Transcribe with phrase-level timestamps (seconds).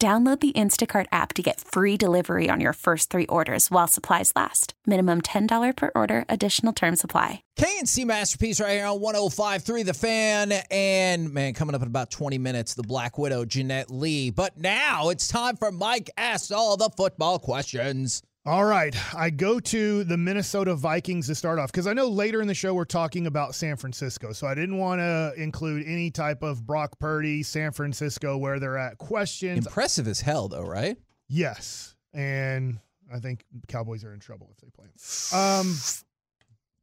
[0.00, 4.32] Download the Instacart app to get free delivery on your first three orders while supplies
[4.34, 4.72] last.
[4.86, 7.42] Minimum $10 per order, additional term supply.
[7.58, 10.52] KNC Masterpiece right here on 105.3 The Fan.
[10.70, 14.30] And man, coming up in about 20 minutes, the Black Widow, Jeanette Lee.
[14.30, 18.22] But now it's time for Mike Asks All the Football Questions.
[18.50, 18.96] All right.
[19.14, 22.54] I go to the Minnesota Vikings to start off because I know later in the
[22.54, 24.32] show we're talking about San Francisco.
[24.32, 28.76] So I didn't want to include any type of Brock Purdy, San Francisco, where they're
[28.76, 29.64] at questions.
[29.64, 30.96] Impressive as hell, though, right?
[31.28, 31.94] Yes.
[32.12, 32.80] And
[33.14, 35.38] I think Cowboys are in trouble if they play them.
[35.38, 35.76] Um,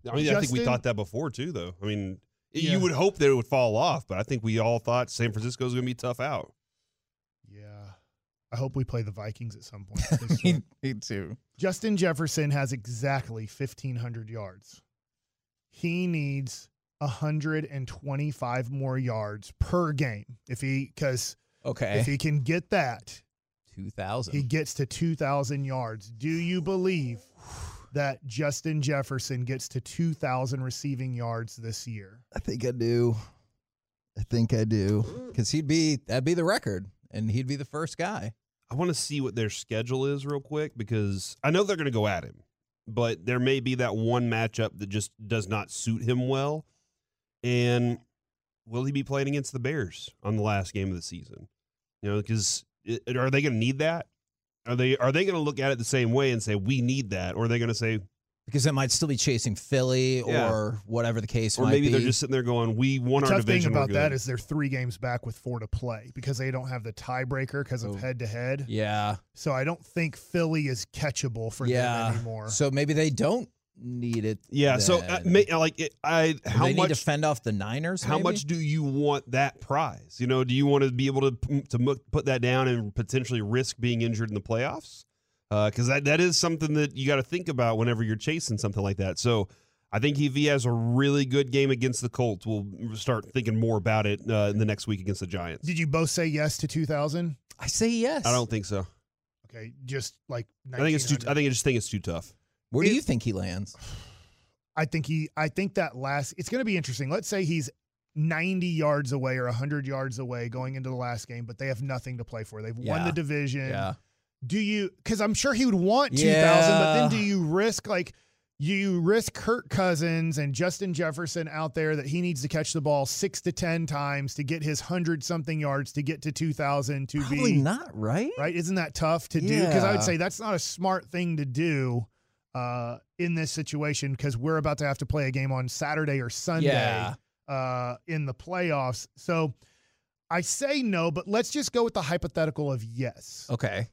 [0.10, 1.76] I mean, I think we thought that before too, though.
[1.84, 2.20] I mean,
[2.54, 2.72] Yeah.
[2.72, 5.34] you would hope that it would fall off, but I think we all thought San
[5.34, 6.54] Francisco Francisco's going to be tough out.
[8.52, 8.56] Yeah.
[8.56, 10.44] I hope we play the Vikings at some point.
[10.44, 11.38] me, me too.
[11.58, 14.82] Justin Jefferson has exactly 1,500 yards.
[15.70, 20.26] He needs 125 more yards per game.
[20.50, 22.00] If he, because Okay.
[22.00, 23.22] if he can get that,
[23.76, 24.34] 2,000.
[24.34, 26.10] he gets to 2,000 yards.
[26.10, 27.20] Do you believe
[27.94, 32.20] that Justin Jefferson gets to 2,000 receiving yards this year?
[32.36, 33.16] I think I do.
[34.18, 35.06] I think I do.
[35.28, 38.34] Because he'd be, that'd be the record, and he'd be the first guy.
[38.70, 41.86] I want to see what their schedule is real quick because I know they're going
[41.86, 42.44] to go at him,
[42.88, 46.66] but there may be that one matchup that just does not suit him well.
[47.44, 48.00] And
[48.66, 51.48] will he be playing against the Bears on the last game of the season?
[52.02, 54.08] You know, because are they going to need that?
[54.68, 56.82] Are they are they going to look at it the same way and say we
[56.82, 58.00] need that, or are they going to say,
[58.48, 60.50] Because it might still be chasing Philly Yeah.
[60.52, 61.92] or whatever the case or might maybe be.
[61.94, 63.74] they're just sitting there going, we won The our tough thing division.
[63.74, 66.70] we're about that is they're three games back with four to play because they don't
[66.70, 68.66] have the tiebreaker because of head to head.
[68.70, 69.18] yeah.
[69.34, 72.06] So I don't think Philly is catchable for yeah.
[72.06, 72.50] them anymore.
[72.50, 73.50] So maybe they don't
[73.80, 74.40] need it.
[74.50, 74.78] yeah.
[74.78, 78.02] So uh, may, like, it, I how they much need to fend off the Niners?
[78.02, 78.24] How maybe?
[78.24, 80.16] much do you want that prize?
[80.20, 83.42] You know, do you want to be able to to put that down and potentially
[83.42, 85.04] risk being injured in the playoffs?
[85.50, 88.84] Because that that is something that you got to think about whenever you're chasing something
[88.84, 89.20] like that.
[89.20, 89.48] So.
[89.90, 93.58] I think if he has a really good game against the Colts, we'll start thinking
[93.58, 95.66] more about it uh, in the next week against the Giants.
[95.66, 97.38] Did you both say yes to 2000?
[97.58, 98.26] I say yes.
[98.26, 98.86] I don't think so.
[99.50, 101.16] Okay, just like I think it's too.
[101.26, 102.34] I think I just think it's too tough.
[102.72, 103.78] Where do It- you think he lands?
[104.76, 105.30] I think he.
[105.38, 106.34] I think that last.
[106.38, 107.10] It's going to be interesting.
[107.10, 107.70] Let's say he's
[108.16, 111.82] 90 yards away or 100 yards away going into the last game, but they have
[111.82, 112.62] nothing to play for.
[112.62, 113.70] They've won the division.
[113.70, 113.94] Yeah.
[114.46, 114.92] Do you?
[115.04, 118.14] Because I'm sure he would want 2000, but then do you risk like?
[118.60, 122.82] You risk Kirk Cousins and Justin Jefferson out there that he needs to catch the
[122.82, 126.54] ball six to ten times to get his hundred something yards to get to two
[126.54, 128.32] thousand to Probably be not, right?
[128.40, 128.56] right?
[128.56, 129.60] Isn't that tough to do?
[129.64, 132.08] Because I would say that's not a smart thing to do
[132.56, 136.20] uh, in this situation because we're about to have to play a game on Saturday
[136.20, 137.14] or Sunday Yeah.
[137.48, 139.08] uh, in the playoffs.
[139.18, 139.54] So
[140.32, 143.46] I say no, but let's just go with the hypothetical of yes.
[143.52, 143.88] Okay.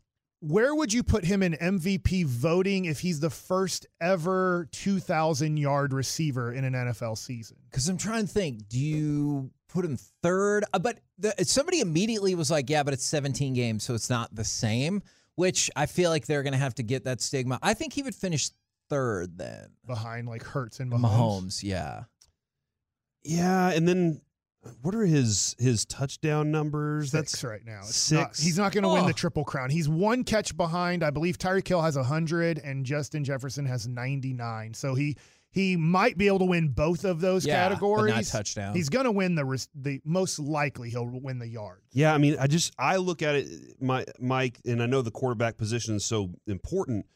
[0.46, 5.94] Where would you put him in MVP voting if he's the first ever 2,000 yard
[5.94, 7.56] receiver in an NFL season?
[7.70, 8.68] Because I'm trying to think.
[8.68, 10.64] Do you put him third?
[10.74, 14.34] Uh, but the, somebody immediately was like, "Yeah, but it's 17 games, so it's not
[14.34, 15.02] the same."
[15.36, 17.58] Which I feel like they're going to have to get that stigma.
[17.62, 18.50] I think he would finish
[18.90, 19.70] third then.
[19.86, 21.00] Behind like Hurts and Mahomes.
[21.00, 22.04] Mahomes, yeah.
[23.24, 24.20] Yeah, and then
[24.82, 27.10] what are his his touchdown numbers?
[27.10, 27.80] Six That's right now.
[27.80, 28.12] It's six.
[28.20, 29.06] Not, he's not going to win Oh.
[29.06, 29.70] the triple crown.
[29.70, 31.02] He's one catch behind.
[31.02, 34.74] I believe Tyreek Hill has 100 and Justin Jefferson has 99.
[34.74, 35.16] So he
[35.50, 38.14] he might be able to win both of those Yeah, but categories.
[38.14, 38.74] not touchdown.
[38.74, 41.80] He's going to win the the most likely he'll win the yard.
[41.92, 43.46] Yeah, I mean, I just I look at it,
[43.80, 47.06] my Mike, and I know the quarterback position is so important,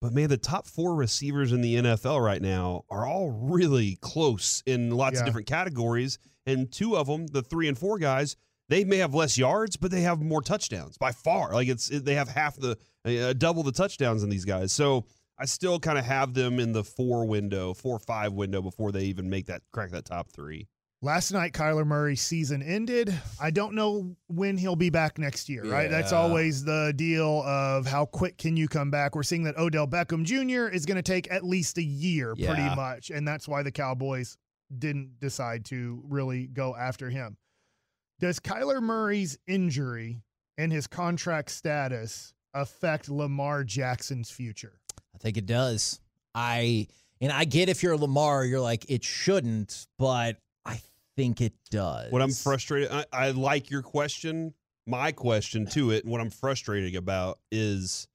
[0.00, 4.62] but man, the top four receivers in the NFL right now are all really close
[4.66, 5.20] in lots Yeah.
[5.20, 8.36] of different categories, and two of them, the three and four guys,
[8.68, 11.52] they may have less yards, but they have more touchdowns by far.
[11.52, 14.72] Like it's they have half the uh, double the touchdowns in these guys.
[14.72, 15.04] So
[15.38, 19.04] I still kind of have them in the four window, four five window before they
[19.04, 20.68] even make that crack that top three.
[21.04, 23.12] Last night, Kyler Murray's season ended.
[23.40, 25.90] I don't know when he'll be back next year, right?
[25.90, 29.16] That's always the deal of how quick can you come back.
[29.16, 30.72] We're seeing that Odell Beckham Jr.
[30.72, 32.54] is going to take at least a year, Yeah.
[32.54, 33.10] pretty much.
[33.10, 34.36] And that's why the Cowboys
[34.78, 37.36] didn't decide to really go after him.
[38.20, 40.22] Does Kyler Murray's injury
[40.56, 44.80] and his contract status affect Lamar Jackson's future?
[45.14, 46.00] I think it does.
[46.34, 46.86] I
[47.20, 50.80] and I get if you're Lamar, you're like it shouldn't, but I
[51.16, 52.10] think it does.
[52.12, 54.54] What I'm frustrated, I, I like your question.
[54.86, 58.08] My question to it, and what I'm frustrated about is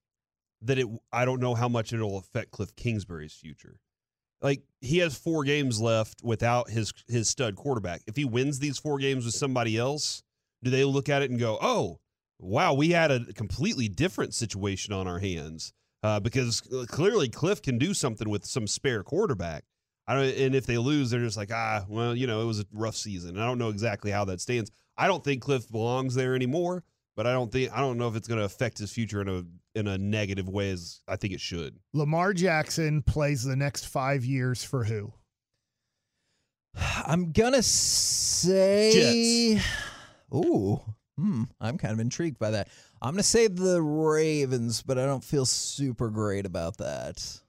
[0.62, 0.88] that it.
[1.14, 3.80] I don't know how much it'll affect Cliff Kingsbury's future.
[4.42, 8.02] Like he has four games left without his his stud quarterback.
[8.08, 10.24] If he wins these four games with somebody else,
[10.64, 12.00] do they look at it and go, "Oh,
[12.40, 15.74] wow, we had a completely different situation on our hands"?
[16.04, 19.64] Uh, because clearly Cliff can do something with some spare quarterback.
[20.08, 22.62] I don't, and if they lose, they're just like, ah, well, you know, it was
[22.62, 23.32] a rough season.
[23.32, 24.72] And I don't know exactly how that stands.
[24.98, 26.84] I don't think Cliff belongs there anymore,
[27.16, 29.28] but I don't think I don't know if it's going to affect his future in
[29.28, 29.44] a
[29.78, 31.78] in a negative way as I think it should.
[31.94, 35.14] Lamar Jackson plays the next five years for who?
[37.06, 39.60] I'm gonna say
[40.34, 40.82] Ooh.
[41.18, 42.68] Hmm, I'm kind of intrigued by that.
[43.02, 47.40] I'm gonna say the Ravens, but I don't feel super great about that.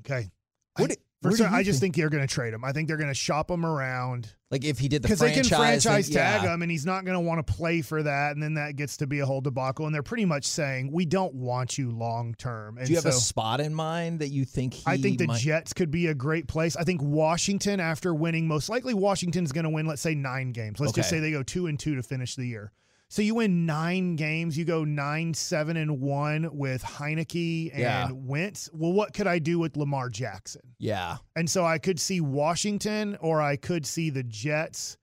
[0.00, 0.30] Okay.
[0.76, 0.96] What I,
[1.30, 1.94] do- for sure, you I just think?
[1.94, 2.64] think they're going to trade him.
[2.64, 5.32] I think they're going to shop him around Like if he did the because they
[5.32, 6.54] franchise, can franchise then- tag yeah.
[6.54, 8.96] him, and he's not going to want to play for that, and then that gets
[8.98, 9.86] to be a whole debacle.
[9.86, 12.78] And they're pretty much saying we don't want you long term.
[12.84, 15.40] Do you have a spot in mind that you think he I think the might-
[15.40, 16.76] Jets could be a great place.
[16.76, 20.78] I think Washington, after winning, most likely Washington's going to win, let's say nine games.
[20.80, 22.72] Let's just say they go two and two to finish the year.
[23.14, 28.10] So you win nine games, you go nine, seven, and one with Heinicke and Yeah.
[28.10, 28.68] Wentz.
[28.72, 30.62] Well, what could I do with Lamar Jackson?
[30.80, 31.18] Yeah.
[31.36, 34.96] And so I could see Washington or I could see the Jets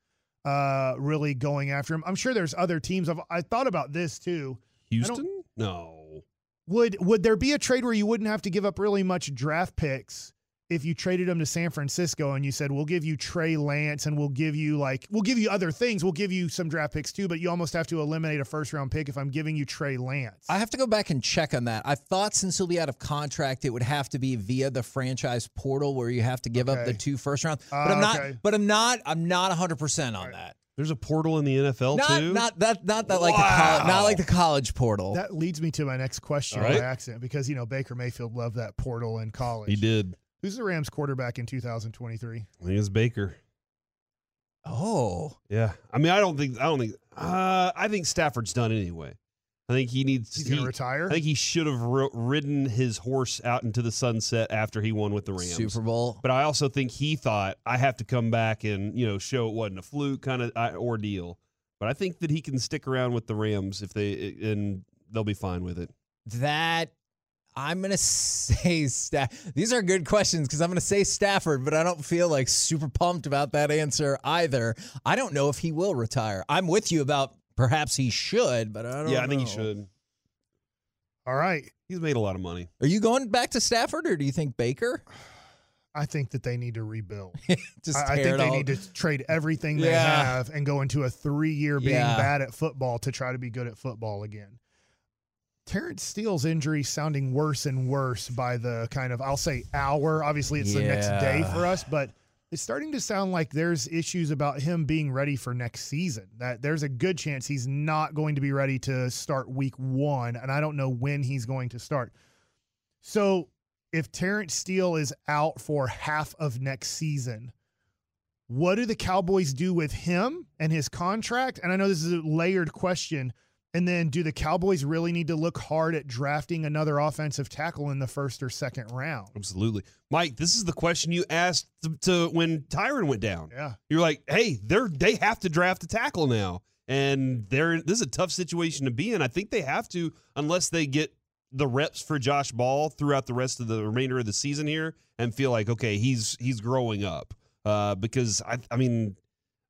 [0.44, 2.04] uh, really going after him.
[2.06, 3.08] I'm sure there's other teams.
[3.08, 4.58] I've, I thought about this too.
[4.90, 5.44] Houston?
[5.56, 6.26] No.
[6.68, 9.34] Would would there be a trade where you wouldn't have to give up really much
[9.34, 10.34] draft picks
[10.72, 14.06] if you traded him to San Francisco and you said we'll give you Trey Lance
[14.06, 16.04] and we'll give you like we'll give you other things.
[16.04, 18.72] We'll give you some draft picks too, but you almost have to eliminate a first
[18.74, 20.46] round pick if I'm giving you Trey Lance.
[20.50, 21.84] I have to go back and check on that.
[21.86, 24.84] I thought since he'll be out of contract, it would have to be via the
[24.84, 27.66] franchise portal where you have to give up the two first rounds.
[27.70, 28.16] But Ah, I'm not.
[28.18, 28.38] okay.
[28.42, 29.00] But I'm not.
[29.06, 30.56] I'm not 100 percent on that.
[30.78, 32.34] There's a portal in the NFL Not too.
[32.34, 35.14] not that not that like the col- not like the college portal.
[35.16, 36.80] that leads me to my next question All right.
[36.80, 39.70] by accident because you know Baker Mayfield loved that portal in college.
[39.70, 40.16] he did.
[40.42, 42.38] Who's the Rams quarterback in 2023?
[42.62, 43.36] I think it's Baker.
[44.66, 45.74] oh, Yeah.
[45.92, 46.60] I mean, I don't think.
[46.60, 46.96] I don't think.
[47.16, 49.14] Uh, I think Stafford's done anyway.
[49.70, 50.36] I think he needs.
[50.36, 51.08] He's he- to retire.
[51.08, 54.92] I think he should have ri- ridden his horse out into the sunset after he
[54.92, 55.56] won with the Rams.
[55.56, 56.20] Super Bowl.
[56.22, 59.48] But I also think he thought I have to come back and you know show
[59.48, 61.38] it wasn't a fluke kind of uh, ordeal.
[61.80, 65.24] But I think that he can stick around with the Rams if they and they'll
[65.24, 65.90] be fine with it.
[66.36, 66.92] That
[67.56, 69.54] I'm gonna say Staff.
[69.54, 72.88] These are good questions because I'm gonna say Stafford, but I don't feel like super
[72.90, 74.76] pumped about that answer either.
[75.06, 76.44] I don't know if he will retire.
[76.48, 79.06] I'm with you about perhaps he should, but I don't.
[79.08, 79.12] Know.
[79.12, 79.86] Yeah, I think he should.
[81.28, 81.64] All right.
[81.88, 82.70] He's made a lot of money.
[82.82, 85.04] Are you going back to Stafford, or do you think Baker?
[85.94, 87.36] I think that they need to rebuild.
[87.84, 90.24] Just I, I think they all- need to trade everything they Yeah.
[90.24, 92.16] have and go into a three year being Yeah.
[92.16, 94.58] bad at football to try to be good at football again.
[95.72, 100.22] Terence Steele's injury sounding worse and worse by the kind of I'll say hour.
[100.22, 102.10] Obviously, it's the next day for us, but
[102.52, 106.28] it's starting to sound like there's issues about him being ready for next season.
[106.40, 110.36] That there's a good chance he's not going to be ready to start week one,
[110.36, 112.12] and I don't know when he's going to start.
[113.00, 113.48] So
[113.94, 117.54] if Terrence Steele is out for half of next season,
[118.48, 121.62] what do the Cowboys do with him and his contract?
[121.64, 123.32] And I know this is a layered question.
[123.74, 127.90] And then do the Cowboys really need to look hard at drafting another offensive tackle
[127.92, 129.30] in the first or second round?
[129.34, 130.36] Absolutely, Mike.
[130.36, 133.50] This is the question you asked to, to when Tyron went down.
[133.54, 133.76] Yeah.
[133.90, 138.02] You're like, hey, they're they have to draft a tackle now, and they're this is
[138.02, 139.22] a tough situation to be in.
[139.22, 141.14] I think they have to unless they get
[141.54, 144.96] the reps for Josh Ball throughout the rest of the remainder of the season here
[145.18, 147.34] and feel like okay, he's he's growing up.
[147.64, 149.16] Uh, because I I mean.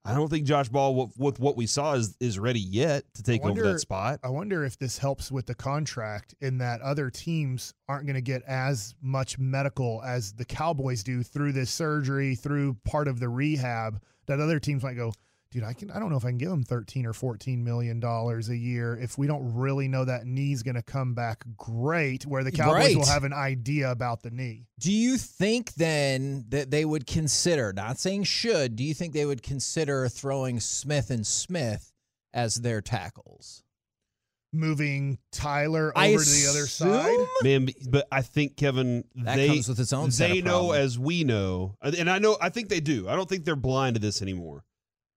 [0.03, 3.24] I don't think Josh Ball, with, with what we saw, is is ready yet to
[3.24, 4.20] take over that spot.
[4.24, 8.22] I wonder if this helps with the contract in that other teams aren't going to
[8.22, 13.29] get as much medical as the Cowboys do through this surgery, through part of the
[13.29, 14.01] rehab.
[14.25, 15.13] That other teams might go,
[15.51, 18.00] dude, I can I don't know if I can give him 13 or 14 million
[18.00, 22.25] dollars a year if we don't really know that knee's going to come back great
[22.25, 24.65] where the Cowboys will have an idea about the knee.
[24.79, 29.25] Do you think then that they would consider, not saying should, do you think they
[29.25, 31.91] would consider throwing Smith and Smith
[32.34, 33.63] as their tackles?
[34.53, 37.10] Moving Tyler over I to the other side.
[37.10, 40.46] assume- Man, but I think Kevin That they comes with its own set they of
[40.46, 40.79] know problems.
[40.79, 43.08] as we know, and I know I think they do.
[43.08, 44.65] I don't think they're blind to this anymore.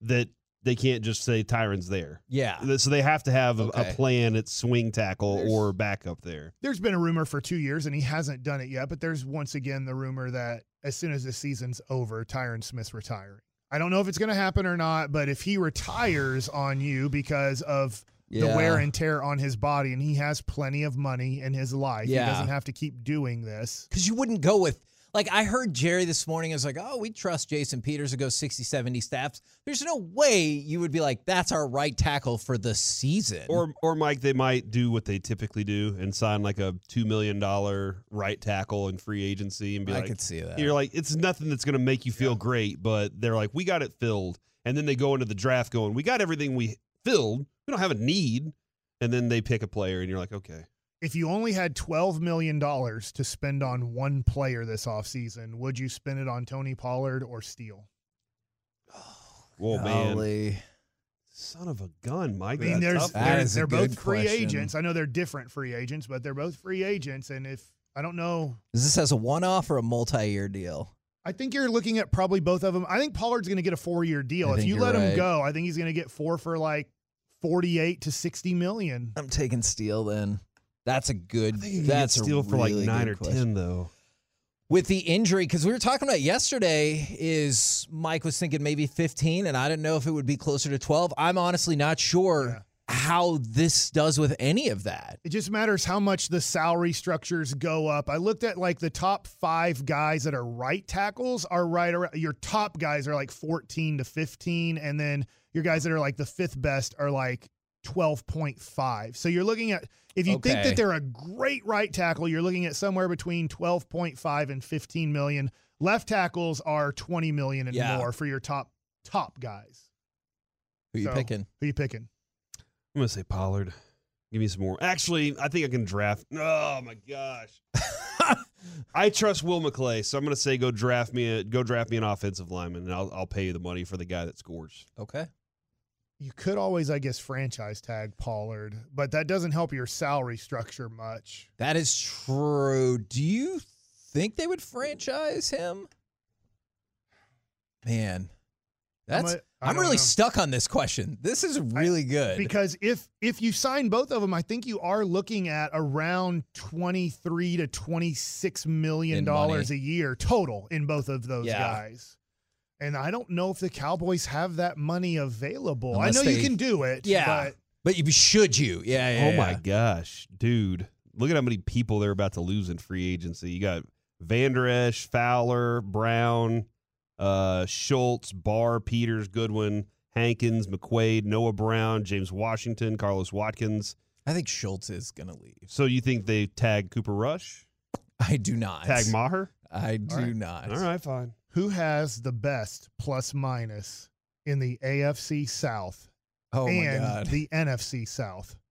[0.06, 0.28] That
[0.62, 2.22] they can't just say Tyron's there.
[2.26, 2.76] Yeah.
[2.78, 3.90] So they have to have a, Okay.
[3.90, 6.54] a plan at swing tackle There's- or backup there.
[6.62, 8.88] There's been a rumor for two years, and he hasn't done it yet.
[8.88, 12.94] But there's once again the rumor that as soon as the season's over, Tyron Smith's
[12.94, 13.40] retiring.
[13.70, 16.80] I don't know if it's going to happen or not, but if he retires on
[16.80, 20.96] you because of the wear and tear on his body, and he has plenty of
[20.96, 22.24] money in his life, Yeah.
[22.24, 23.86] he doesn't have to keep doing this.
[23.90, 24.78] Because you wouldn't go with,
[25.14, 28.28] like, I heard Jerry this morning is like, oh, we trust Jason Peters to go
[28.28, 29.40] 60, 70 snaps.
[29.64, 33.42] There's no way you would be like, that's our right tackle for the season.
[33.48, 37.04] Or or Mike, they might do what they typically do and sign like a two
[37.04, 40.58] million dollar right tackle in free agency and be I like, could see that.
[40.58, 43.64] you're like, it's nothing that's going to make you feel great, but they're like, we
[43.64, 46.76] got it filled, and then they go into the draft going, we got everything we
[47.04, 48.52] filled, we don't have a need,
[49.00, 50.64] and then they pick a player, and you're like, okay,
[51.04, 55.90] If you only had $12 million to spend on one player this offseason, would you
[55.90, 57.84] spend it on Tony Pollard or Steele?
[58.94, 59.00] Oh,
[59.58, 60.58] well, man, Golly.
[61.28, 62.62] son of a gun, Mike.
[62.62, 63.10] I mean, there's.
[63.10, 64.42] That they're, is they're both good free question.
[64.44, 64.74] agents.
[64.74, 67.28] I know they're different free agents, but they're both free agents.
[67.28, 67.62] And if
[67.94, 70.96] I don't know, Is this as a one off or a multi year deal?
[71.26, 72.86] I think you're looking at probably both of them.
[72.88, 74.50] I think Pollard's going to get a four year deal.
[74.50, 76.56] I If you you're let him go, I think he's going to get four for
[76.58, 76.88] like
[77.42, 79.12] 48 to 60 million.
[79.16, 80.40] I'm taking Steele then.
[80.86, 81.54] That's a good.
[81.56, 83.36] I think you that's a Steele for like nine or question.
[83.36, 83.90] ten, though.
[84.68, 89.46] with the injury because we were talking about yesterday is mike was thinking maybe 15
[89.46, 92.64] and i didn't know if it would be closer to 12 i'm honestly not sure
[92.88, 97.54] how this does with any of that It just matters how much the salary structures
[97.54, 98.10] go up.
[98.10, 102.14] I looked at like the top five guys that are right tackles are right around
[102.14, 104.76] your top guys are like 14 to 15.
[104.76, 105.24] And then
[105.54, 107.48] your guys that are like the fifth best are like
[107.84, 109.16] 12.5.
[109.16, 109.84] So you're looking at,
[110.16, 114.50] if you think that they're a great right tackle, you're looking at somewhere between 12.5
[114.50, 115.50] and 15 million.
[115.80, 117.96] Left tackles are 20 million and Yeah.
[117.98, 118.70] more for your top,
[119.04, 119.88] top guys.
[120.92, 122.08] who you So, picking Who you picking?
[122.94, 123.72] I'm gonna say Pollard.
[124.30, 124.78] Give me some more.
[124.80, 126.24] Actually, I think I can draft.
[126.32, 127.60] Oh my gosh.
[128.94, 131.96] I trust Will McClay, so I'm gonna say go draft me a go draft me
[131.96, 134.86] an offensive lineman, and I'll I'll pay you the money for the guy that scores.
[134.98, 135.26] okay
[136.24, 140.88] You could always, I guess, franchise tag Pollard, but that doesn't help your salary structure
[140.88, 141.50] much.
[141.58, 143.60] that is true do you
[144.12, 145.86] think they would franchise him
[147.84, 148.30] man
[149.06, 149.96] that's I'm a- I i'm really know.
[149.96, 154.22] stuck on this question this is really good Because if if you sign both of
[154.22, 159.70] them, I think you are looking at around twenty three to twenty six million dollars
[159.70, 161.58] a year total in both of those Yeah.
[161.58, 162.16] guys.
[162.80, 165.94] And I don't know if the Cowboys have that money available.
[165.94, 167.06] Unless I know you can do it.
[167.06, 167.54] yeah but
[167.84, 170.88] but you should you yeah, yeah oh my gosh, dude!
[171.16, 173.50] Look at how many people they're about to lose in free agency.
[173.50, 173.84] You got
[174.20, 176.66] Vander Esch, Fowler, Brown,
[177.18, 183.96] uh, Schultz, Barr, Peters, Goodwin, Hankins, McQuaide, Noah Brown, James Washington, Carlos Watkins.
[184.26, 187.66] i think schultz is gonna leave So you think they tag Cooper Rush,
[188.20, 189.50] i do not tag Maher?
[189.70, 190.36] I do right.
[190.36, 190.70] not.
[190.70, 191.32] All right, fine.
[191.54, 194.08] Who has the best plus minus
[194.46, 196.10] in the AFC South
[196.52, 197.26] Oh and my god.
[197.28, 198.54] the NFC South?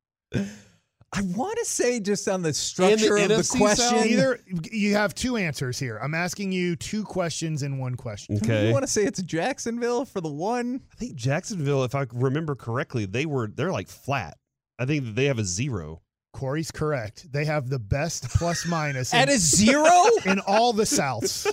[1.15, 3.75] I want to say just on the structure of the question.
[3.75, 4.05] South?
[4.05, 4.39] Either
[4.71, 5.99] you have two answers here.
[6.01, 8.37] I'm asking you two questions in one question.
[8.37, 8.67] Okay.
[8.67, 10.81] You want to say it's Jacksonville for the one?
[10.91, 14.37] I think Jacksonville, if I remember correctly, they were they're like flat.
[14.79, 16.01] I think they have a zero.
[16.33, 17.31] Corey's correct.
[17.31, 19.87] They have the best plus minus At in, a zero?
[20.25, 21.45] in all the Souths.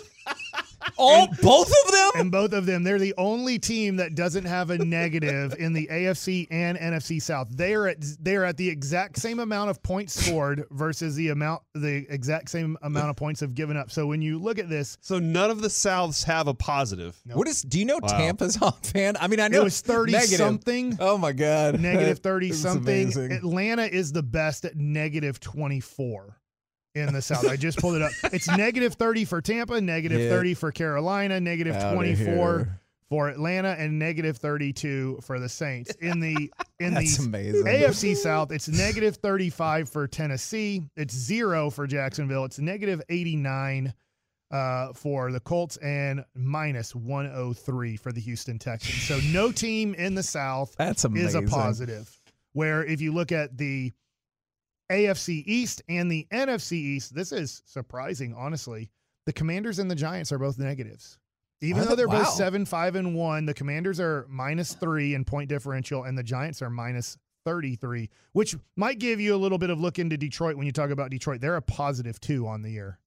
[0.97, 2.11] All both of them?
[2.17, 5.87] And both of them, they're the only team that doesn't have a negative in the
[5.91, 7.49] AFC and NFC South.
[7.51, 11.29] They are at they are at the exact same amount of points scored versus the
[11.29, 13.91] amount the exact same amount of points have given up.
[13.91, 17.17] So when you look at this, So none of the Souths have a positive.
[17.33, 18.09] What is do you know Wow.
[18.19, 19.17] Tampa's fan?
[19.21, 20.37] I mean I know it was 30 negative.
[20.39, 20.97] something.
[21.01, 21.81] Oh my god.
[21.81, 22.83] negative 30 something.
[22.83, 23.33] amazing.
[23.33, 26.37] Atlanta is the best at negative 24
[26.95, 27.47] in the South.
[27.47, 28.13] I just pulled it up.
[28.33, 30.31] It's negative 30 for Tampa, negative Yeah.
[30.31, 35.95] 30 for Carolina, negative Outta 24 for Atlanta, and negative 32 for the Saints.
[35.97, 37.65] In the in That's the amazing.
[37.65, 40.83] AFC South, it's negative 35 for Tennessee.
[40.97, 42.45] It's zero for Jacksonville.
[42.45, 43.93] It's negative 89
[44.53, 49.03] uh, for the Colts and minus 103 for the Houston Texans.
[49.03, 52.11] So no team in the South That's is a positive.
[52.53, 53.93] Where if you look at the
[54.91, 58.91] AFC East and the NFC East, this is surprising, honestly.
[59.27, 61.19] The Commanders and the Giants are both negatives.
[61.63, 61.97] Even though they?
[61.97, 66.17] they're both seven, five, and one, the Commanders are minus three in point differential, and
[66.17, 70.17] the Giants are minus 33, which might give you a little bit of look into
[70.17, 71.41] Detroit when you talk about Detroit.
[71.41, 72.99] They're a positive two on the year,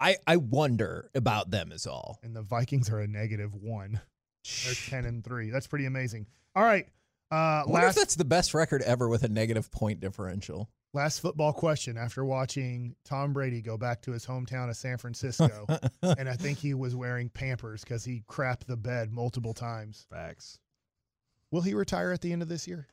[0.00, 2.20] I, I wonder about them is all.
[2.22, 4.00] and the Vikings are a negative one.
[4.64, 5.50] They're 10 and three.
[5.50, 6.26] That's pretty amazing.
[6.54, 6.86] All right.
[7.30, 10.70] Uh, I wonder if that's the best record ever with a negative point differential.
[10.92, 15.66] Last football question after watching Tom Brady go back to his hometown of San Francisco,
[16.02, 20.06] and I think he was wearing Pampers because he crapped the bed multiple times.
[20.10, 20.58] Facts.
[21.50, 22.86] Will he retire at the end of this year?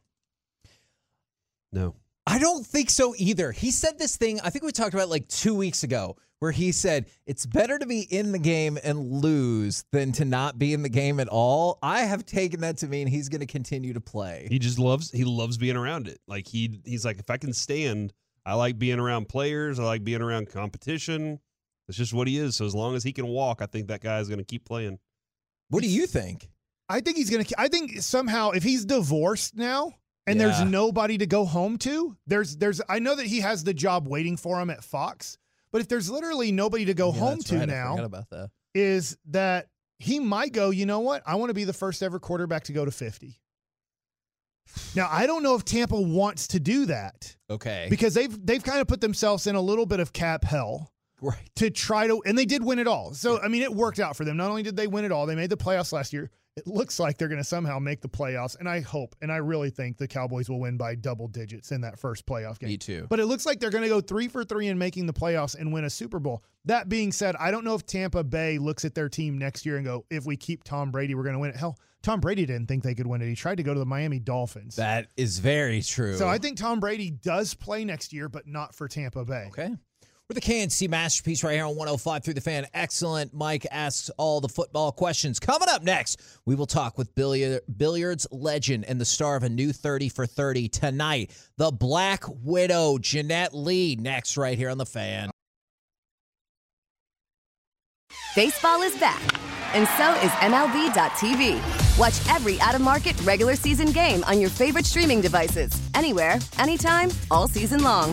[1.72, 1.96] No.
[2.28, 3.52] I don't think so either.
[3.52, 6.72] He said this thing, I think we talked about like two weeks ago, where he
[6.72, 10.82] said it's better to be in the game and lose than to not be in
[10.84, 11.80] the game at all.
[11.82, 14.48] I have taken that to mean he's going to continue to play.
[14.50, 16.20] He just loves he loves being around it.
[16.28, 18.14] Like he he's like if I can stand,
[18.46, 21.40] I like being around players, I like being around competition.
[21.88, 22.56] It's just what he is.
[22.56, 24.66] So as long as he can walk, I think that guy is going to keep
[24.66, 24.98] playing.
[25.70, 26.50] What do you think?
[26.90, 27.46] I think he's gonna.
[27.58, 29.94] I think somehow if he's divorced now
[30.28, 30.48] and Yeah.
[30.48, 32.82] there's nobody to go home to, there's there's.
[32.90, 35.38] I know that he has the job waiting for him at Fox,
[35.76, 37.68] but if there's literally nobody to go Yeah, home to right.
[37.68, 38.50] Now, that.
[38.74, 39.68] is that
[40.00, 40.70] he might go.
[40.70, 41.22] You know what?
[41.26, 43.42] I want to be the first ever quarterback to go to fifty.
[44.96, 47.88] Now I don't know if Tampa wants to do that Okay.
[47.90, 50.94] because they've they've kind of put themselves in a little bit of cap hell.
[51.22, 51.50] right.
[51.58, 53.14] to try to and they did win it all.
[53.14, 54.38] So I mean it worked out for them.
[54.38, 56.32] Not only did they win it all, they made the playoffs last year.
[56.58, 59.38] It looks like they're going to somehow make the playoffs and I hope and I
[59.38, 62.70] really think the Cowboys will win by double digits in that first playoff game.
[62.70, 63.08] Me too.
[63.10, 65.56] But it looks like they're going to go 3 for 3 in making the playoffs
[65.60, 66.44] and win a Super Bowl.
[66.64, 69.76] That being said, I don't know if Tampa Bay looks at their team next year
[69.76, 71.58] and go, if we keep Tom Brady, we're going to win it.
[71.58, 73.28] Hell, Tom Brady didn't think they could win it.
[73.28, 74.76] He tried to go to the Miami Dolphins.
[74.76, 76.16] That is very true.
[76.16, 79.46] so I think Tom Brady does play next year, but not for Tampa Bay.
[79.48, 79.72] Okay.
[80.28, 82.66] We're the KNC Masterpiece right here on 105 through the fan.
[82.74, 83.32] Excellent.
[83.32, 85.40] Mike asks all the football questions.
[85.40, 89.50] Coming up next, we will talk with billiard, billiards legend and the star of a
[89.50, 93.98] new 30 for 30 tonight, the Black Widow, Jeanette Lee.
[93.98, 95.30] Next, right here on the fan.
[98.36, 99.22] Baseball is back,
[99.76, 102.00] and so is MLB.tv.
[102.00, 107.12] Watch every out of market regular season game on your favorite streaming devices, anywhere, anytime,
[107.30, 108.12] all season long.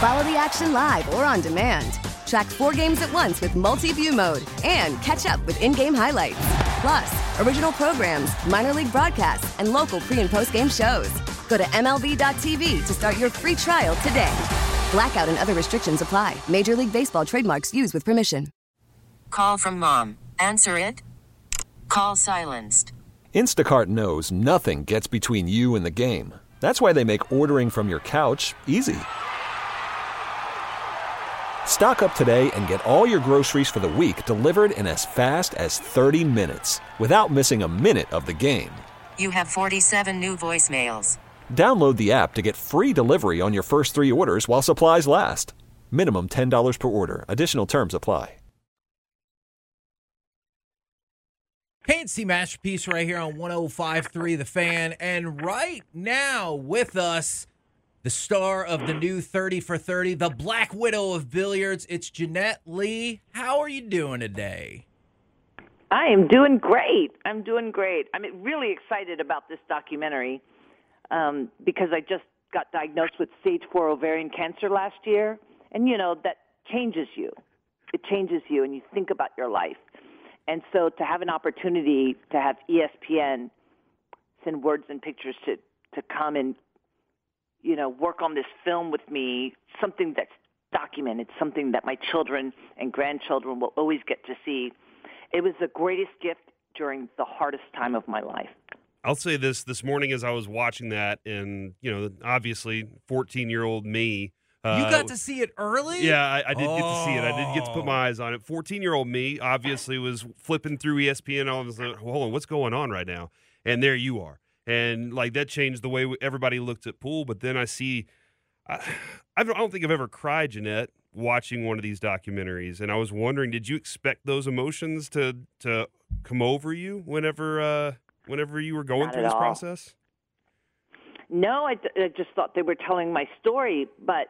[0.00, 1.92] Follow the action live or on demand.
[2.26, 5.92] Track four games at once with multi view mode and catch up with in game
[5.92, 6.38] highlights.
[6.80, 11.10] Plus, original programs, minor league broadcasts, and local pre and post game shows.
[11.50, 14.34] Go to MLB.tv to start your free trial today.
[14.90, 16.34] Blackout and other restrictions apply.
[16.48, 18.46] Major League Baseball trademarks used with permission.
[19.28, 20.16] Call from mom.
[20.38, 21.02] Answer it.
[21.90, 22.92] Call silenced.
[23.34, 26.32] Instacart knows nothing gets between you and the game.
[26.60, 28.98] That's why they make ordering from your couch easy.
[31.70, 35.54] Stock up today and get all your groceries for the week delivered in as fast
[35.54, 38.70] as 30 minutes without missing a minute of the game.
[39.16, 41.16] You have 47 new voicemails.
[41.54, 45.54] Download the app to get free delivery on your first three orders while supplies last.
[45.90, 47.24] Minimum $10 per order.
[47.28, 48.34] Additional terms apply.
[51.88, 54.94] KNC Masterpiece right here on 105.3 The Fan.
[55.00, 57.46] And right now with us,
[58.02, 61.86] the star of the new 30 for 30, the Black Widow of Billiards.
[61.90, 63.20] It's Jeanette Lee.
[63.32, 64.86] How are you doing today?
[65.90, 67.10] I am doing great.
[67.26, 68.06] I'm doing great.
[68.14, 70.40] I'm really excited about this documentary
[71.10, 75.38] um, because I just got diagnosed with stage four ovarian cancer last year,
[75.72, 76.36] and you know that
[76.72, 77.30] changes you.
[77.92, 79.76] It changes you, and you think about your life.
[80.48, 83.50] And so, to have an opportunity to have ESPN
[84.44, 85.56] send words and pictures to
[85.96, 86.54] to come and
[87.62, 90.30] you know work on this film with me, something that's
[90.72, 94.72] documented, something that my children and grandchildren will always get to see.
[95.32, 96.40] It was the greatest gift
[96.76, 98.48] during the hardest time of my life.
[99.02, 103.48] I'll say this this morning as I was watching that, and you know, obviously, fourteen
[103.50, 104.32] year old me.
[104.62, 106.06] Uh, you got to see it early?
[106.06, 107.24] Yeah, I, I did get to see it.
[107.24, 107.84] I did get to put Oh.
[107.86, 108.42] my eyes on it.
[108.42, 111.50] 14 year old me obviously was flipping through ESPN.
[111.50, 113.30] All of a sudden, hold on, what's going on right now?
[113.64, 114.38] And there you are.
[114.70, 117.24] And like that changed the way everybody looked at pool.
[117.24, 118.06] But then I see,
[118.68, 118.78] I,
[119.36, 122.80] I don't think I've ever cried, Jeanette, watching one of these documentaries.
[122.80, 125.88] And I was wondering, did you expect those emotions to to
[126.22, 127.92] come over you whenever uh,
[128.26, 129.38] whenever you were going Not through this all.
[129.40, 129.94] process?
[131.30, 134.28] No, I, I just thought they were telling my story, but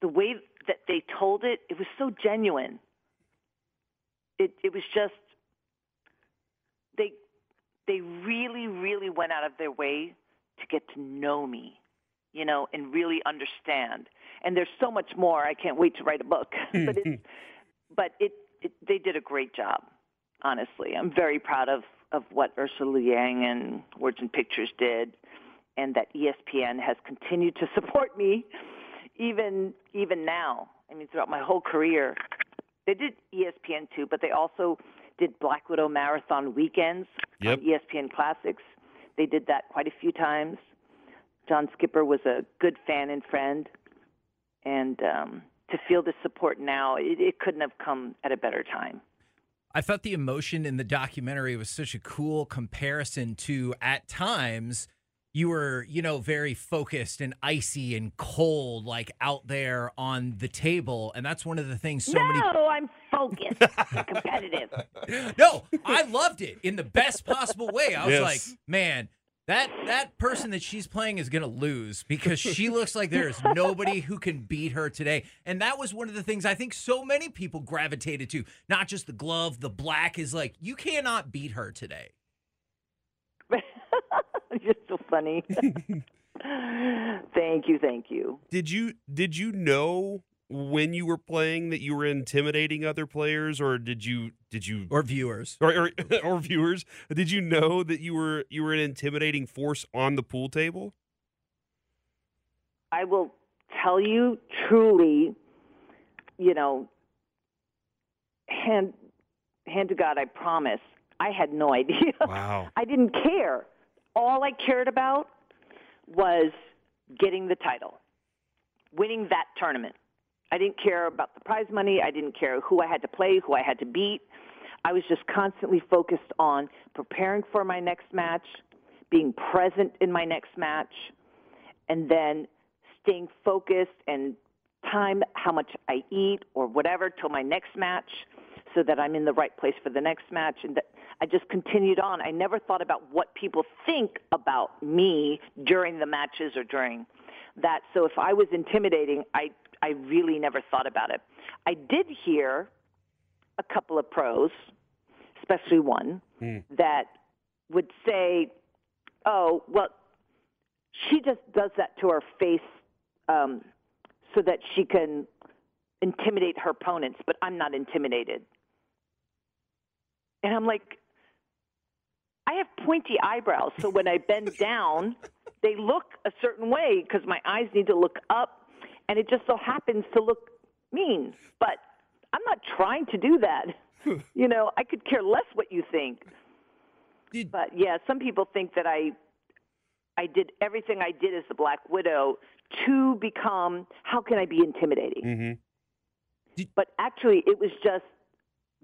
[0.00, 0.34] the way
[0.66, 2.78] that they told it, it was so genuine.
[4.38, 5.14] it it was just
[7.86, 10.14] they really really went out of their way
[10.60, 11.80] to get to know me,
[12.32, 14.08] you know, and really understand.
[14.44, 15.44] And there's so much more.
[15.44, 17.22] I can't wait to write a book, but it's
[17.96, 19.82] but it, it they did a great job.
[20.42, 25.14] Honestly, I'm very proud of of what Ursula Liang and Words and Pictures did,
[25.76, 28.44] and that ESPN has continued to support me,
[29.16, 30.68] even even now.
[30.90, 32.14] I mean, throughout my whole career,
[32.86, 34.78] they did ESPN too, but they also
[35.18, 37.06] did Black Widow Marathon weekends
[37.42, 37.58] Yep.
[37.58, 38.62] on E ESPN Classics.
[39.16, 40.58] They did that quite a few times.
[41.48, 43.68] John Skipper was a good fan and friend,
[44.64, 48.62] and um, to feel the support now, it, it couldn't have come at a better
[48.62, 49.00] time.
[49.74, 54.86] I thought the emotion in the documentary was such a cool comparison to at times
[55.34, 60.48] you were, you know, very focused and icy and cold, like out there on the
[60.48, 61.10] table.
[61.16, 63.60] And that's one of the things so many no, I'm focused,
[63.94, 64.70] and competitive.
[65.38, 67.94] No, I loved it in the best possible way.
[67.94, 68.22] I was Yes.
[68.22, 69.08] like, man,
[69.48, 73.28] that that person that she's playing is going to lose because she looks like there
[73.28, 75.24] is nobody who can beat her today.
[75.44, 78.44] And that was one of the things I think so many people gravitated to.
[78.68, 82.10] Not just the glove, the black is like, you cannot beat her today.
[84.60, 85.42] You're so funny.
[87.34, 88.38] thank you, thank you.
[88.50, 90.22] Did you did you know
[90.52, 94.86] when you were playing that you were intimidating other players, or did you did you
[94.90, 95.56] Or viewers.
[95.60, 95.90] or, or,
[96.24, 96.84] or viewers?
[97.12, 100.94] Did you know that you were you were an intimidating force on the pool table?
[102.92, 103.34] I will
[103.82, 104.38] tell you
[104.68, 105.34] truly,
[106.38, 106.88] you know,
[108.48, 108.92] hand
[109.66, 110.80] hand to God, I promise.
[111.18, 112.12] I had no idea.
[112.26, 112.68] Wow.
[112.76, 113.66] I didn't care.
[114.14, 115.28] All I cared about
[116.06, 116.52] was
[117.18, 118.00] getting the title,
[118.94, 119.94] winning that tournament.
[120.52, 122.00] I didn't care about the prize money.
[122.04, 124.20] I didn't care who I had to play, who I had to beat.
[124.84, 128.44] I was just constantly focused on preparing for my next match,
[129.10, 130.92] being present in my next match,
[131.88, 132.46] and then
[133.02, 134.34] staying focused and
[134.90, 138.10] time how much I eat or whatever till my next match
[138.74, 140.86] so that I'm in the right place for the next match and that
[141.20, 142.20] I just continued on.
[142.20, 147.06] I never thought about what people think about me during the matches or during
[147.62, 147.80] that.
[147.94, 149.50] So if I was intimidating, I
[149.82, 151.20] I really never thought about it.
[151.66, 152.68] I did hear
[153.58, 154.50] a couple of pros,
[155.40, 156.22] especially one
[156.76, 157.04] that
[157.70, 158.50] would say,
[159.26, 159.88] "Oh, well,
[161.08, 162.60] she just does that to her face
[163.28, 163.62] um,
[164.34, 165.26] so that she can
[166.00, 168.42] intimidate her opponents, but I'm not intimidated.
[170.42, 170.98] And I'm like,
[172.46, 175.16] I have pointy eyebrows, so when I bend down,
[175.62, 178.61] they look a certain way because my eyes need to look up,
[179.08, 180.50] and it just so happens to look
[180.92, 181.34] mean.
[181.60, 181.78] But
[182.32, 183.66] I'm not trying to do that.
[184.34, 186.22] you know, I could care less what you think.
[187.32, 189.10] Did- But yeah, some people think that I
[190.18, 192.38] I did everything I did as the Black Widow
[192.86, 195.22] to become how can I be intimidating?
[195.24, 196.62] Mm-hmm.
[196.76, 198.04] But actually, it was just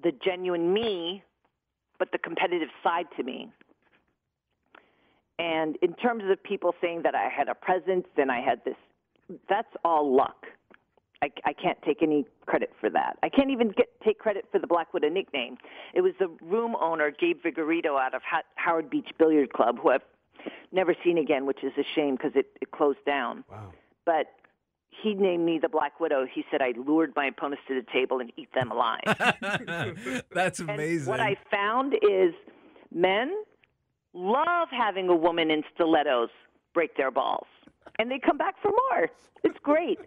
[0.02, 1.22] the genuine me,
[1.98, 3.52] but the competitive side to me.
[5.38, 8.74] And in terms of people saying that I had a presence and I had this,
[9.48, 10.46] that's all luck.
[11.20, 13.18] I, I can't take any credit for that.
[13.24, 15.56] I can't even get take credit for the Black Widow nickname.
[15.92, 19.90] It was the room owner, Gabe Vigorito, out of Ho- Howard Beach Billiard Club, who
[19.90, 20.02] I've
[20.70, 23.42] never seen again, which is a shame because it, it closed down.
[23.50, 23.72] Wow.
[24.06, 24.26] But
[24.90, 26.24] he named me the Black Widow.
[26.32, 29.00] He said I lured my opponents to the table and eat them alive.
[30.32, 31.08] That's And amazing.
[31.10, 32.32] what I found is
[32.94, 33.32] men
[34.14, 36.30] love having a woman in stilettos
[36.74, 37.46] break their balls,
[37.98, 39.08] and they come back for more.
[39.44, 39.98] It's great.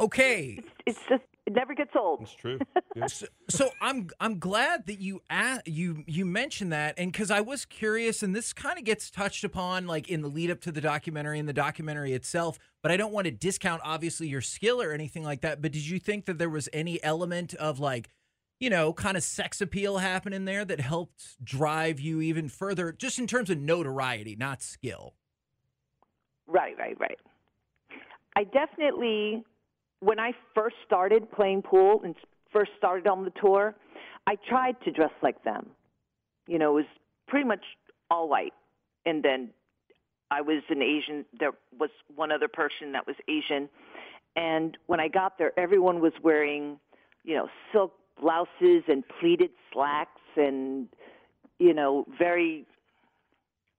[0.00, 0.60] okay.
[0.86, 2.20] It's just it never gets old.
[2.22, 2.58] It's true.
[2.94, 3.06] Yeah.
[3.08, 7.40] So, so I'm I'm glad that you a you you mentioned that, and because I
[7.40, 10.72] was curious, and this kind of gets touched upon like in the lead up to
[10.72, 12.58] the documentary and the documentary itself.
[12.82, 15.62] But I don't want to discount obviously your skill or anything like that.
[15.62, 18.10] But did you think that there was any element of like,
[18.60, 23.18] you know, kind of sex appeal happening there that helped drive you even further, just
[23.18, 25.14] in terms of notoriety, not skill?
[26.48, 27.18] Right, right, right.
[28.34, 29.44] I definitely,
[30.00, 32.14] when I first started playing pool and
[32.52, 33.74] first started on the tour,
[34.26, 35.66] I tried to dress like them.
[36.46, 36.84] You know, it was
[37.26, 37.64] pretty much
[38.10, 38.54] all white.
[39.04, 39.50] And then
[40.30, 41.24] I was an Asian.
[41.38, 43.68] There was one other person that was Asian.
[44.36, 46.78] And when I got there, everyone was wearing,
[47.24, 50.88] you know, silk blouses and pleated slacks and,
[51.58, 52.66] you know, very,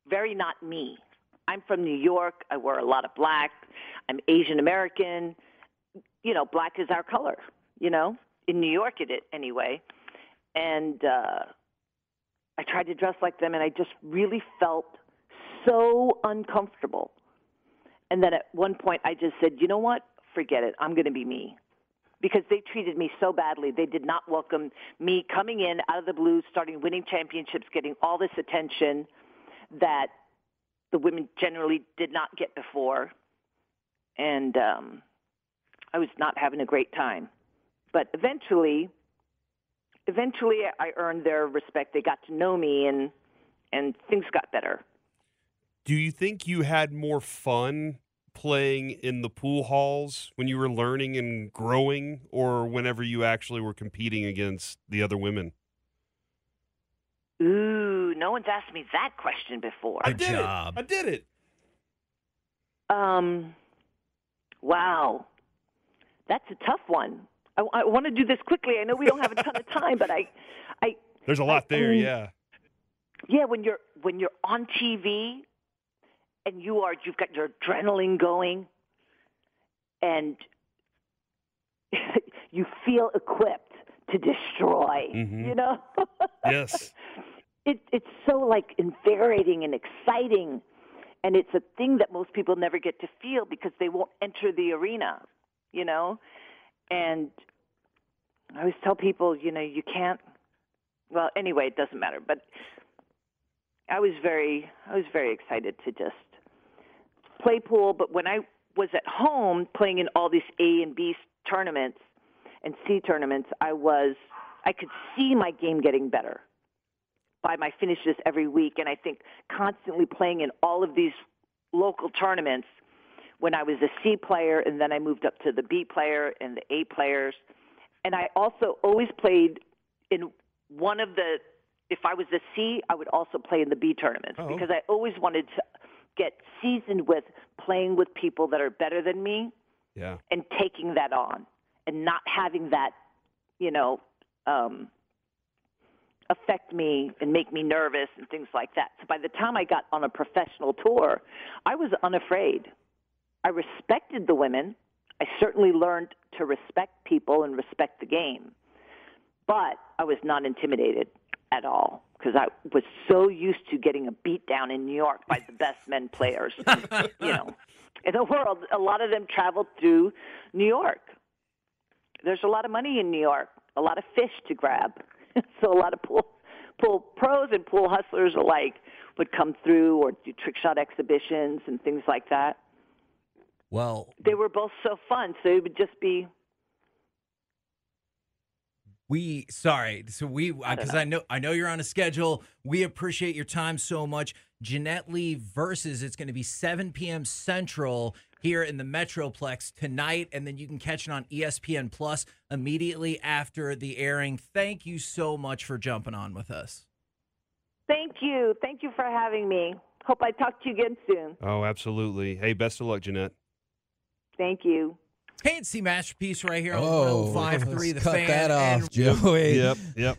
[0.10, 0.98] very not me.
[1.50, 2.46] I'm from New York.
[2.52, 3.50] I wear a lot of black.
[4.08, 5.36] I'm Asian American.
[6.22, 7.38] You know, black is our color,
[7.80, 8.16] you know,
[8.48, 9.82] in New York it is anyway.
[10.54, 11.40] and uh,
[12.60, 14.98] I tried to dress like them, and I just really felt
[15.66, 17.10] so uncomfortable.
[18.12, 20.04] And then at one point, I just said, you know what?
[20.36, 20.76] Forget it.
[20.80, 21.56] I'm going to be me.
[22.22, 23.72] Because they treated me so badly.
[23.76, 27.96] They did not welcome me coming in out of the blue, starting winning championships, getting
[28.04, 29.08] all this attention
[29.80, 30.08] that
[30.92, 33.12] the women generally did not get before.
[34.18, 35.02] And um,
[35.94, 37.30] I was not having a great time.
[37.94, 38.90] But eventually,
[40.08, 41.94] eventually I earned their respect.
[41.94, 43.12] They got to know me and
[43.72, 44.84] and things got better.
[45.86, 48.00] Do you think you had more fun
[48.34, 53.62] playing in the pool halls when you were learning and growing or whenever you actually
[53.62, 55.52] were competing against the other women?
[57.42, 60.02] Ooh, no one's asked me that question before.
[60.04, 60.74] I Good did job.
[60.78, 61.26] I did it.
[62.90, 63.56] Um,
[64.62, 65.26] wow,
[66.28, 67.22] that's a tough one.
[67.58, 68.76] I, I want to do this quickly.
[68.80, 70.28] I know we don't have a ton of time, but I,
[70.82, 70.96] I,
[71.26, 72.30] There's a lot I- I there, mean, yeah.
[73.28, 73.46] yeah.
[73.46, 75.42] When you're when you're on TV,
[76.46, 78.66] and you are you've got your adrenaline going,
[80.02, 80.36] and
[82.52, 83.74] you feel equipped
[84.12, 85.08] to destroy.
[85.14, 85.48] Mhm.
[85.48, 85.78] You know.
[86.46, 86.94] Yes.
[87.70, 90.62] It, it's so like invigorating and exciting
[91.24, 94.52] and it's a thing that most people never get to feel because they won't enter
[94.56, 95.22] the arena
[95.72, 96.20] you know?
[96.92, 97.30] And
[98.56, 100.20] i always tell people you know you can't
[101.12, 102.40] well anyway it doesn't matter but
[103.90, 106.16] i was very i was very excited to just
[107.40, 108.40] play pool but when i
[108.76, 111.16] was at home playing in all these a and b
[111.48, 112.00] tournaments
[112.64, 114.16] and c tournaments i was
[114.66, 116.42] i could see my game getting better
[117.42, 118.74] by my finishes every week.
[118.78, 119.20] And I think
[119.56, 121.14] constantly playing in all of these
[121.72, 122.68] local tournaments
[123.40, 126.34] when I was a C player and then I moved up to the B player
[126.42, 127.36] and the A players.
[128.04, 129.60] And I also always played
[130.12, 130.32] in
[130.70, 131.38] one of the,
[131.90, 134.48] if I was a C, I would also play in the B tournaments Oh.
[134.48, 135.62] because I always wanted to
[136.18, 137.24] get seasoned with
[137.64, 139.52] playing with people that are better than me
[139.96, 140.18] Yeah.
[140.32, 141.46] and taking that on
[141.88, 142.92] and not having that,
[143.60, 144.02] you know,
[144.48, 144.90] um,
[146.30, 148.90] affect me and make me nervous and things like that.
[149.00, 151.22] So by the time I got on a professional tour,
[151.66, 152.68] I was unafraid.
[153.44, 154.76] I respected the women.
[155.22, 158.52] I certainly learned to respect people and respect the game.
[159.48, 161.08] But I was not intimidated
[161.52, 165.22] at all because I was so used to getting a beat down in New York
[165.28, 166.54] by the best men players,
[167.20, 167.56] you know,
[168.04, 168.60] in the world.
[168.72, 170.14] A lot of them traveled through
[170.54, 171.00] New York.
[172.24, 174.92] There's a lot of money in New York, a lot of fish to grab.
[175.62, 176.26] so a lot of pool
[176.82, 178.76] pool pros and pool hustlers alike
[179.18, 182.58] would come through or do trick shot exhibitions and things like that.
[183.70, 186.28] Well, They were both so fun, so it would just be
[189.10, 190.06] we sorry.
[190.08, 192.44] So we because uh, I know I know you're on a schedule.
[192.64, 194.36] We appreciate your time so much.
[194.62, 197.26] Jeanette Lee versus it's going to be 7 p.m.
[197.26, 202.26] Central here in the Metroplex tonight, and then you can catch it on ESPN Plus
[202.50, 204.38] immediately after the airing.
[204.38, 206.86] Thank you so much for jumping on with us.
[207.88, 208.54] Thank you.
[208.62, 209.74] Thank you for having me.
[210.06, 211.38] Hope I talk to you again soon.
[211.44, 212.36] Oh, absolutely.
[212.36, 213.32] Hey, best of luck, Jeanette.
[214.38, 214.98] Thank you.
[215.44, 218.28] Fancy masterpiece right here on Oh, 105.3 The cut Fan.
[218.28, 219.56] that off, and Joey.
[219.58, 220.18] Yep, yep.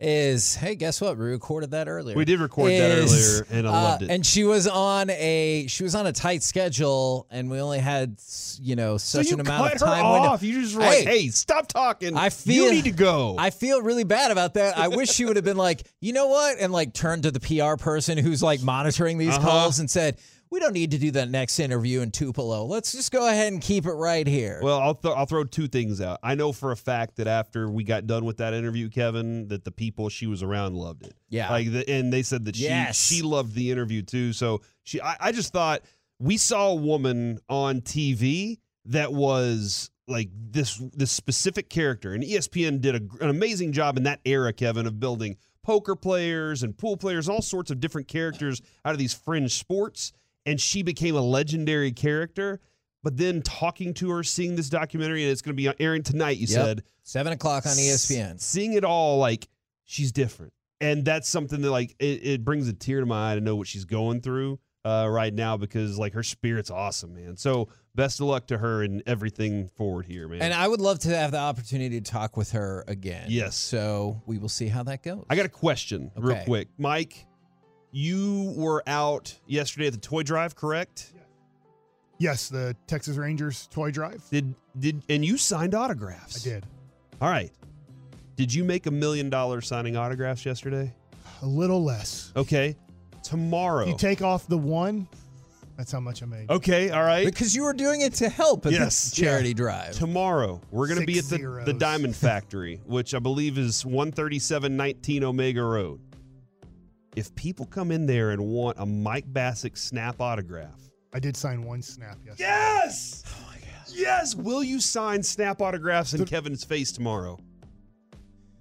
[0.00, 1.16] Is hey, guess what?
[1.18, 2.16] We recorded that earlier.
[2.16, 4.10] We did record that earlier, and I uh, loved it.
[4.10, 8.16] And she was on a she was on a tight schedule, and we only had
[8.60, 10.28] you know so such you an amount of time window.
[10.30, 10.42] off.
[10.42, 12.16] You just were like, Hey, "Hey, stop talking.
[12.16, 14.78] I feel you need to go." I feel really bad about that.
[14.78, 17.40] I wish she would have been like, you know what, and like turned to the
[17.40, 19.46] PR person who's like monitoring these Uh-huh.
[19.48, 20.18] calls and said,
[20.50, 22.64] we don't need to do that next interview in Tupelo.
[22.64, 24.60] Let's just go ahead and keep it right here.
[24.62, 26.18] Well, I'll th- I'll throw two things out.
[26.22, 29.64] I know for a fact that after we got done with that interview, Kevin, that
[29.64, 31.14] the people she was around loved it.
[31.28, 31.50] Yeah.
[31.50, 32.96] like the, and they said that she Yes.
[32.98, 34.32] she loved the interview too.
[34.32, 35.82] So she, I, I just thought
[36.18, 42.80] we saw a woman on TV that was like this this specific character, and ESPN
[42.80, 46.96] did a, an amazing job in that era, Kevin, of building poker players and pool
[46.96, 50.12] players, all sorts of different characters out of these fringe sports.
[50.48, 52.60] And she became a legendary character.
[53.02, 56.36] But then talking to her, seeing this documentary, and it's going to be airing tonight.
[56.38, 56.64] You Yep.
[56.64, 58.40] said Seven o'clock on E S- ESPN.
[58.40, 59.48] Seeing it all, like
[59.84, 63.34] she's different, and that's something that like it, it brings a tear to my eye
[63.36, 67.36] to know what she's going through uh, right now because like her spirit's awesome, man.
[67.36, 70.42] So best of luck to her and everything forward here, man.
[70.42, 73.26] And I would love to have the opportunity to talk with her again.
[73.28, 73.54] Yes.
[73.56, 75.24] So we will see how that goes.
[75.30, 77.26] I got a question real quick, Mike.
[77.90, 81.12] You were out yesterday at the toy drive, correct?
[82.18, 84.22] Yes, the Texas Rangers toy drive.
[84.30, 86.44] Did did and you signed autographs?
[86.46, 86.66] I did.
[87.20, 87.50] All right.
[88.36, 90.92] Did you make a million dollars signing autographs yesterday?
[91.42, 92.32] A little less.
[92.36, 92.76] Okay.
[93.22, 93.86] Tomorrow.
[93.86, 95.06] You take off the one,
[95.76, 96.50] that's how much I made.
[96.50, 97.24] okay, all right.
[97.26, 99.10] Because you were doing it to help at Yes.
[99.10, 99.92] the charity drive.
[99.92, 101.66] Tomorrow, we're going to be at the, zeros.
[101.66, 106.00] the Diamond Factory, which I believe is 13719 Omega Road.
[107.16, 110.80] If people come in there and want a Mike Bacsik snap autograph,
[111.12, 112.48] I did sign one snap yesterday.
[112.48, 113.24] yes!
[113.26, 113.64] Oh my God.
[113.88, 114.34] Yes!
[114.34, 117.38] Will you sign snap autographs in Kevin's face tomorrow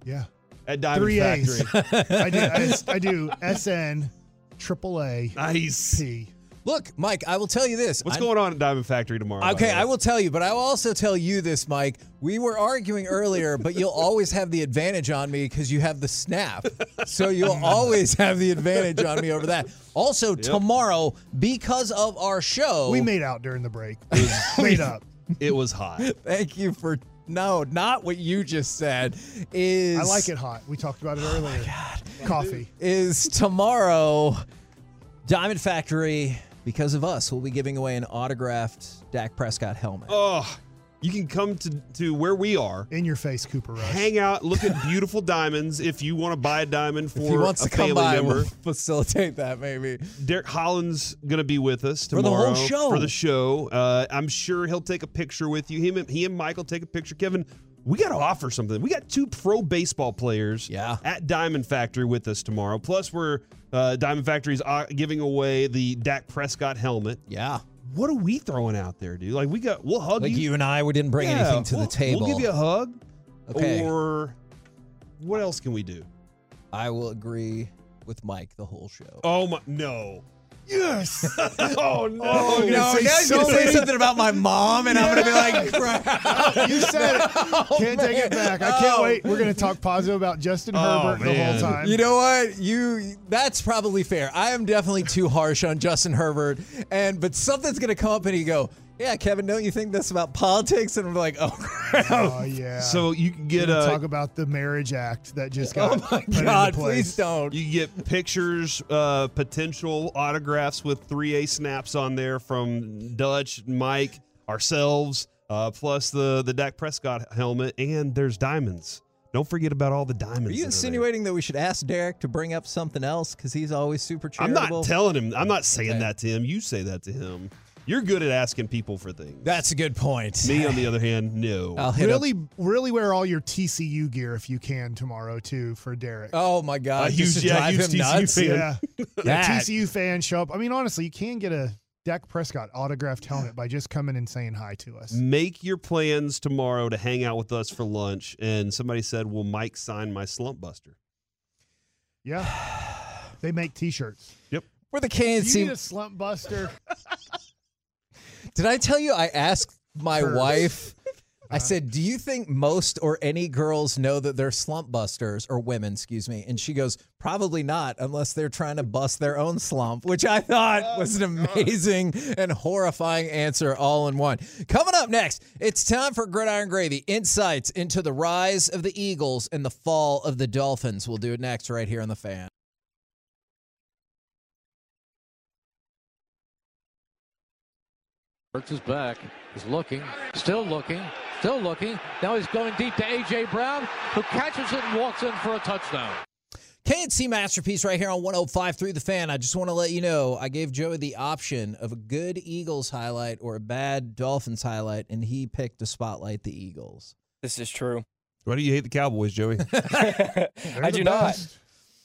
[0.05, 0.25] Yeah.
[0.67, 1.61] at Diamond Three A's.
[1.63, 2.17] Factory?
[2.17, 4.09] I do, I, I do SN,
[4.57, 5.99] triple A, nice.
[5.99, 6.29] P.
[6.67, 8.03] Look, Mike, I will tell you this.
[8.03, 9.51] What's I'm- going on at Diamond Factory tomorrow?
[9.51, 9.71] Okay.
[9.71, 11.97] I will tell you, but I will also tell you this, Mike.
[12.19, 16.01] We were arguing earlier, but you'll always have the advantage on me because you have
[16.01, 16.65] the snap.
[17.05, 19.69] So you'll always have the advantage on me over that.
[19.93, 23.97] Also, tomorrow, because of our show, We made out during the break.
[24.57, 25.05] made up.
[25.39, 26.01] It was hot.
[26.25, 29.17] thank you for no, not what you just said.
[29.53, 30.63] Is I like it hot.
[30.67, 31.63] We talked about it oh earlier.
[32.25, 32.67] Coffee.
[32.81, 34.35] is tomorrow
[35.27, 40.09] Diamond Factory because of us we'll be giving away an autographed Dak Prescott helmet.
[40.11, 40.45] Oh,
[40.99, 42.89] you can come to, to where we are.
[42.91, 43.89] In your face, Cooper Rush.
[43.91, 45.79] Hang out, look at beautiful diamonds.
[45.79, 48.01] If you want to buy a diamond for if he wants a to come family
[48.01, 49.97] by, member, we'll facilitate that maybe.
[50.25, 52.89] Derek Holland's going to be with us tomorrow For the tomorrow whole show.
[52.89, 55.79] For the show, uh, I'm sure he'll take a picture with you.
[55.81, 57.15] Him, and- he and Michael take a picture.
[57.15, 57.45] Kevin,
[57.85, 58.81] we got to offer something.
[58.81, 60.97] We got two pro baseball players Yeah.
[61.05, 62.77] at Diamond Factory with us tomorrow.
[62.79, 63.39] Plus, we're
[63.73, 67.19] uh, Diamond Factory's uh, giving away the Dak Prescott helmet.
[67.27, 67.59] Yeah.
[67.95, 69.33] What are we throwing out there, dude?
[69.33, 70.37] Like we got, we'll hug Like you.
[70.37, 72.19] you and I, we didn't bring Yeah, anything to we'll- the table.
[72.21, 72.93] We'll give you a hug.
[73.49, 73.83] Okay.
[73.85, 74.35] Or
[75.19, 76.03] what else can we do?
[76.73, 77.69] I will agree
[78.05, 79.19] with Mike the whole show.
[79.23, 80.23] Oh my, no.
[80.67, 81.25] Yes.
[81.79, 82.23] Oh no.
[82.23, 85.25] Oh, no, say now he's so gonna say something about my mom, and I'm gonna
[85.25, 85.71] be like,
[86.03, 86.69] crap.
[86.69, 87.31] you said it.
[87.35, 88.61] Oh, can't take it back.
[88.61, 89.03] I can't Oh.
[89.03, 89.23] wait.
[89.23, 90.79] We're going to talk positive about Justin Oh,
[91.13, 91.87] Herbert the whole time.
[91.87, 92.57] You know what?
[92.57, 94.29] You that's probably fair.
[94.33, 96.59] I am definitely too harsh on Justin Herbert,
[96.91, 100.11] and but something's gonna come up, and you go, "Yeah, Kevin, don't you think this
[100.11, 102.79] about politics?" And I'm like, "Oh crap." Oh, yeah.
[102.79, 105.95] So you can get gonna a talk about the marriage act that just got Oh
[106.11, 106.73] my put into God!
[106.73, 106.95] place.
[106.95, 107.53] Please don't.
[107.53, 115.27] You get pictures, uh, potential autographs with 3A snaps on there from Dutch, Mike, ourselves,
[115.49, 119.01] uh, plus the the Dak Prescott helmet, and there's diamonds.
[119.33, 120.47] Don't forget about all the diamonds.
[120.47, 120.65] Are you that there.
[120.67, 124.31] insinuating that we should ask Derek to bring up something else because he's always super
[124.39, 125.33] I'm not telling him.
[125.35, 125.99] I'm not saying Okay.
[125.99, 126.43] that to him.
[126.45, 127.49] You say that to him.
[127.87, 129.43] You're good at asking people for things.
[129.43, 130.45] That's a good point.
[130.47, 131.75] Me, on the other hand, no.
[131.77, 135.73] I'll hit up- Really, really wear all your TCU gear if you can tomorrow too
[135.75, 136.31] for Derek.
[136.33, 137.09] Oh my God!
[137.09, 138.35] A just huge- to yeah, drive huge him TCU nuts.
[138.35, 138.45] fan.
[138.45, 140.53] yeah, yeah That- TCU fans show up.
[140.53, 141.71] I mean, honestly, you can get a
[142.05, 145.11] Dak Prescott autographed helmet by just coming and saying hi to us.
[145.13, 148.35] Make your plans tomorrow to hang out with us for lunch.
[148.39, 150.97] And somebody said, "Will Mike sign my slump buster?"
[152.23, 152.45] Yeah,
[153.41, 154.33] they make T-shirts.
[154.51, 154.63] Yep.
[154.91, 155.55] We're the Do you KNC.
[155.55, 156.69] need a slump buster?
[158.57, 160.95] Did I tell you I asked my wife?
[161.49, 161.55] Uh-huh.
[161.55, 165.61] I said, "Do you think most or any girls know that they're slump busters or
[165.61, 169.57] women, excuse me?" And she goes, "Probably not unless they're trying to bust their own
[169.57, 174.39] slump," which I thought was an amazing and horrifying answer all in one.
[174.67, 177.05] Coming up next, it's time for Gridiron Gravy.
[177.07, 181.07] Insights into the rise of the Eagles and the fall of the Dolphins.
[181.07, 182.49] We'll do it next right here on the fan.
[188.53, 189.17] Hurts is back.
[189.53, 190.01] He's looking,
[190.33, 191.01] still looking,
[191.39, 191.99] still looking.
[192.23, 193.45] Now he's going deep to A.J.
[193.45, 196.11] Brown, who catches it and walks in for a touchdown.
[196.85, 199.29] KNC Masterpiece right here on 105 through the fan.
[199.29, 202.39] I just want to let you know I gave Joey the option of a good
[202.41, 207.15] Eagles highlight or a bad Dolphins highlight, and he picked to spotlight the Eagles.
[207.41, 208.05] This is true.
[208.45, 209.57] Why do you hate the Cowboys, Joey?
[209.73, 211.35] I the do not.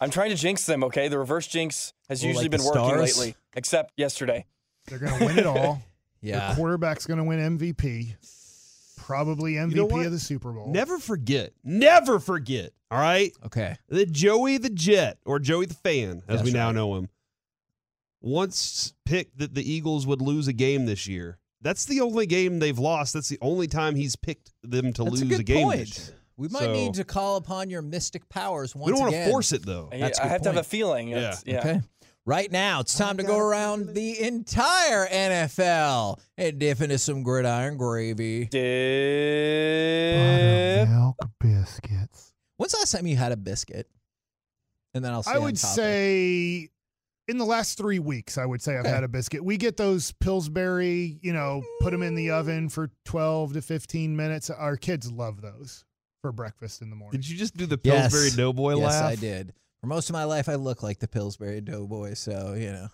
[0.00, 1.06] I'm trying to jinx them, okay?
[1.06, 4.44] The reverse jinx has Oh, usually like been working lately, except yesterday.
[4.88, 5.80] They're going to win it all.
[6.22, 6.50] Yeah.
[6.50, 8.14] The quarterback's going to win MVP.
[8.96, 10.68] Probably MVP know of the Super Bowl.
[10.72, 11.52] never forget.
[11.64, 12.70] Never forget.
[12.90, 13.32] All right.
[13.44, 13.76] Okay.
[13.88, 16.74] That Joey the Jet or Joey the Fan, as That's we now right.
[16.76, 17.08] know him,
[18.20, 21.38] once picked that the Eagles would lose a game this year.
[21.60, 23.14] That's the only game they've lost.
[23.14, 26.14] That's the only time he's picked them to That's a lose good game point.
[26.36, 29.30] We might So- need to call upon your mystic powers once We don't want to
[29.30, 29.88] force it though.
[29.92, 31.08] I- That's a I good have to have a feeling.
[31.08, 31.36] Yeah.
[31.44, 31.58] Yeah.
[31.60, 31.80] Okay.
[32.24, 37.76] Right now, it's time to go around the entire NFL and dip into some gridiron
[37.76, 38.44] gravy.
[38.44, 38.52] Dip.
[40.86, 42.32] Buttermilk biscuits.
[42.58, 43.88] When's the last time you had a biscuit?
[44.94, 45.24] And then I'll.
[45.24, 45.74] Stay I on would topic.
[45.74, 46.68] say
[47.26, 48.90] in the last three weeks, I would say I've Okay.
[48.94, 49.44] had a biscuit.
[49.44, 52.34] We get those Pillsbury, you know, put them in the mm.
[52.38, 54.48] oven for 12 to 15 minutes.
[54.48, 55.84] Our kids love those.
[56.20, 57.20] for breakfast in the morning.
[57.20, 58.12] Did you just do the Yes.
[58.12, 59.04] Pillsbury Doughboy yes, laugh?
[59.10, 59.52] I did.
[59.82, 62.88] For most of my life, I look like the Pillsbury Doughboy, so you know.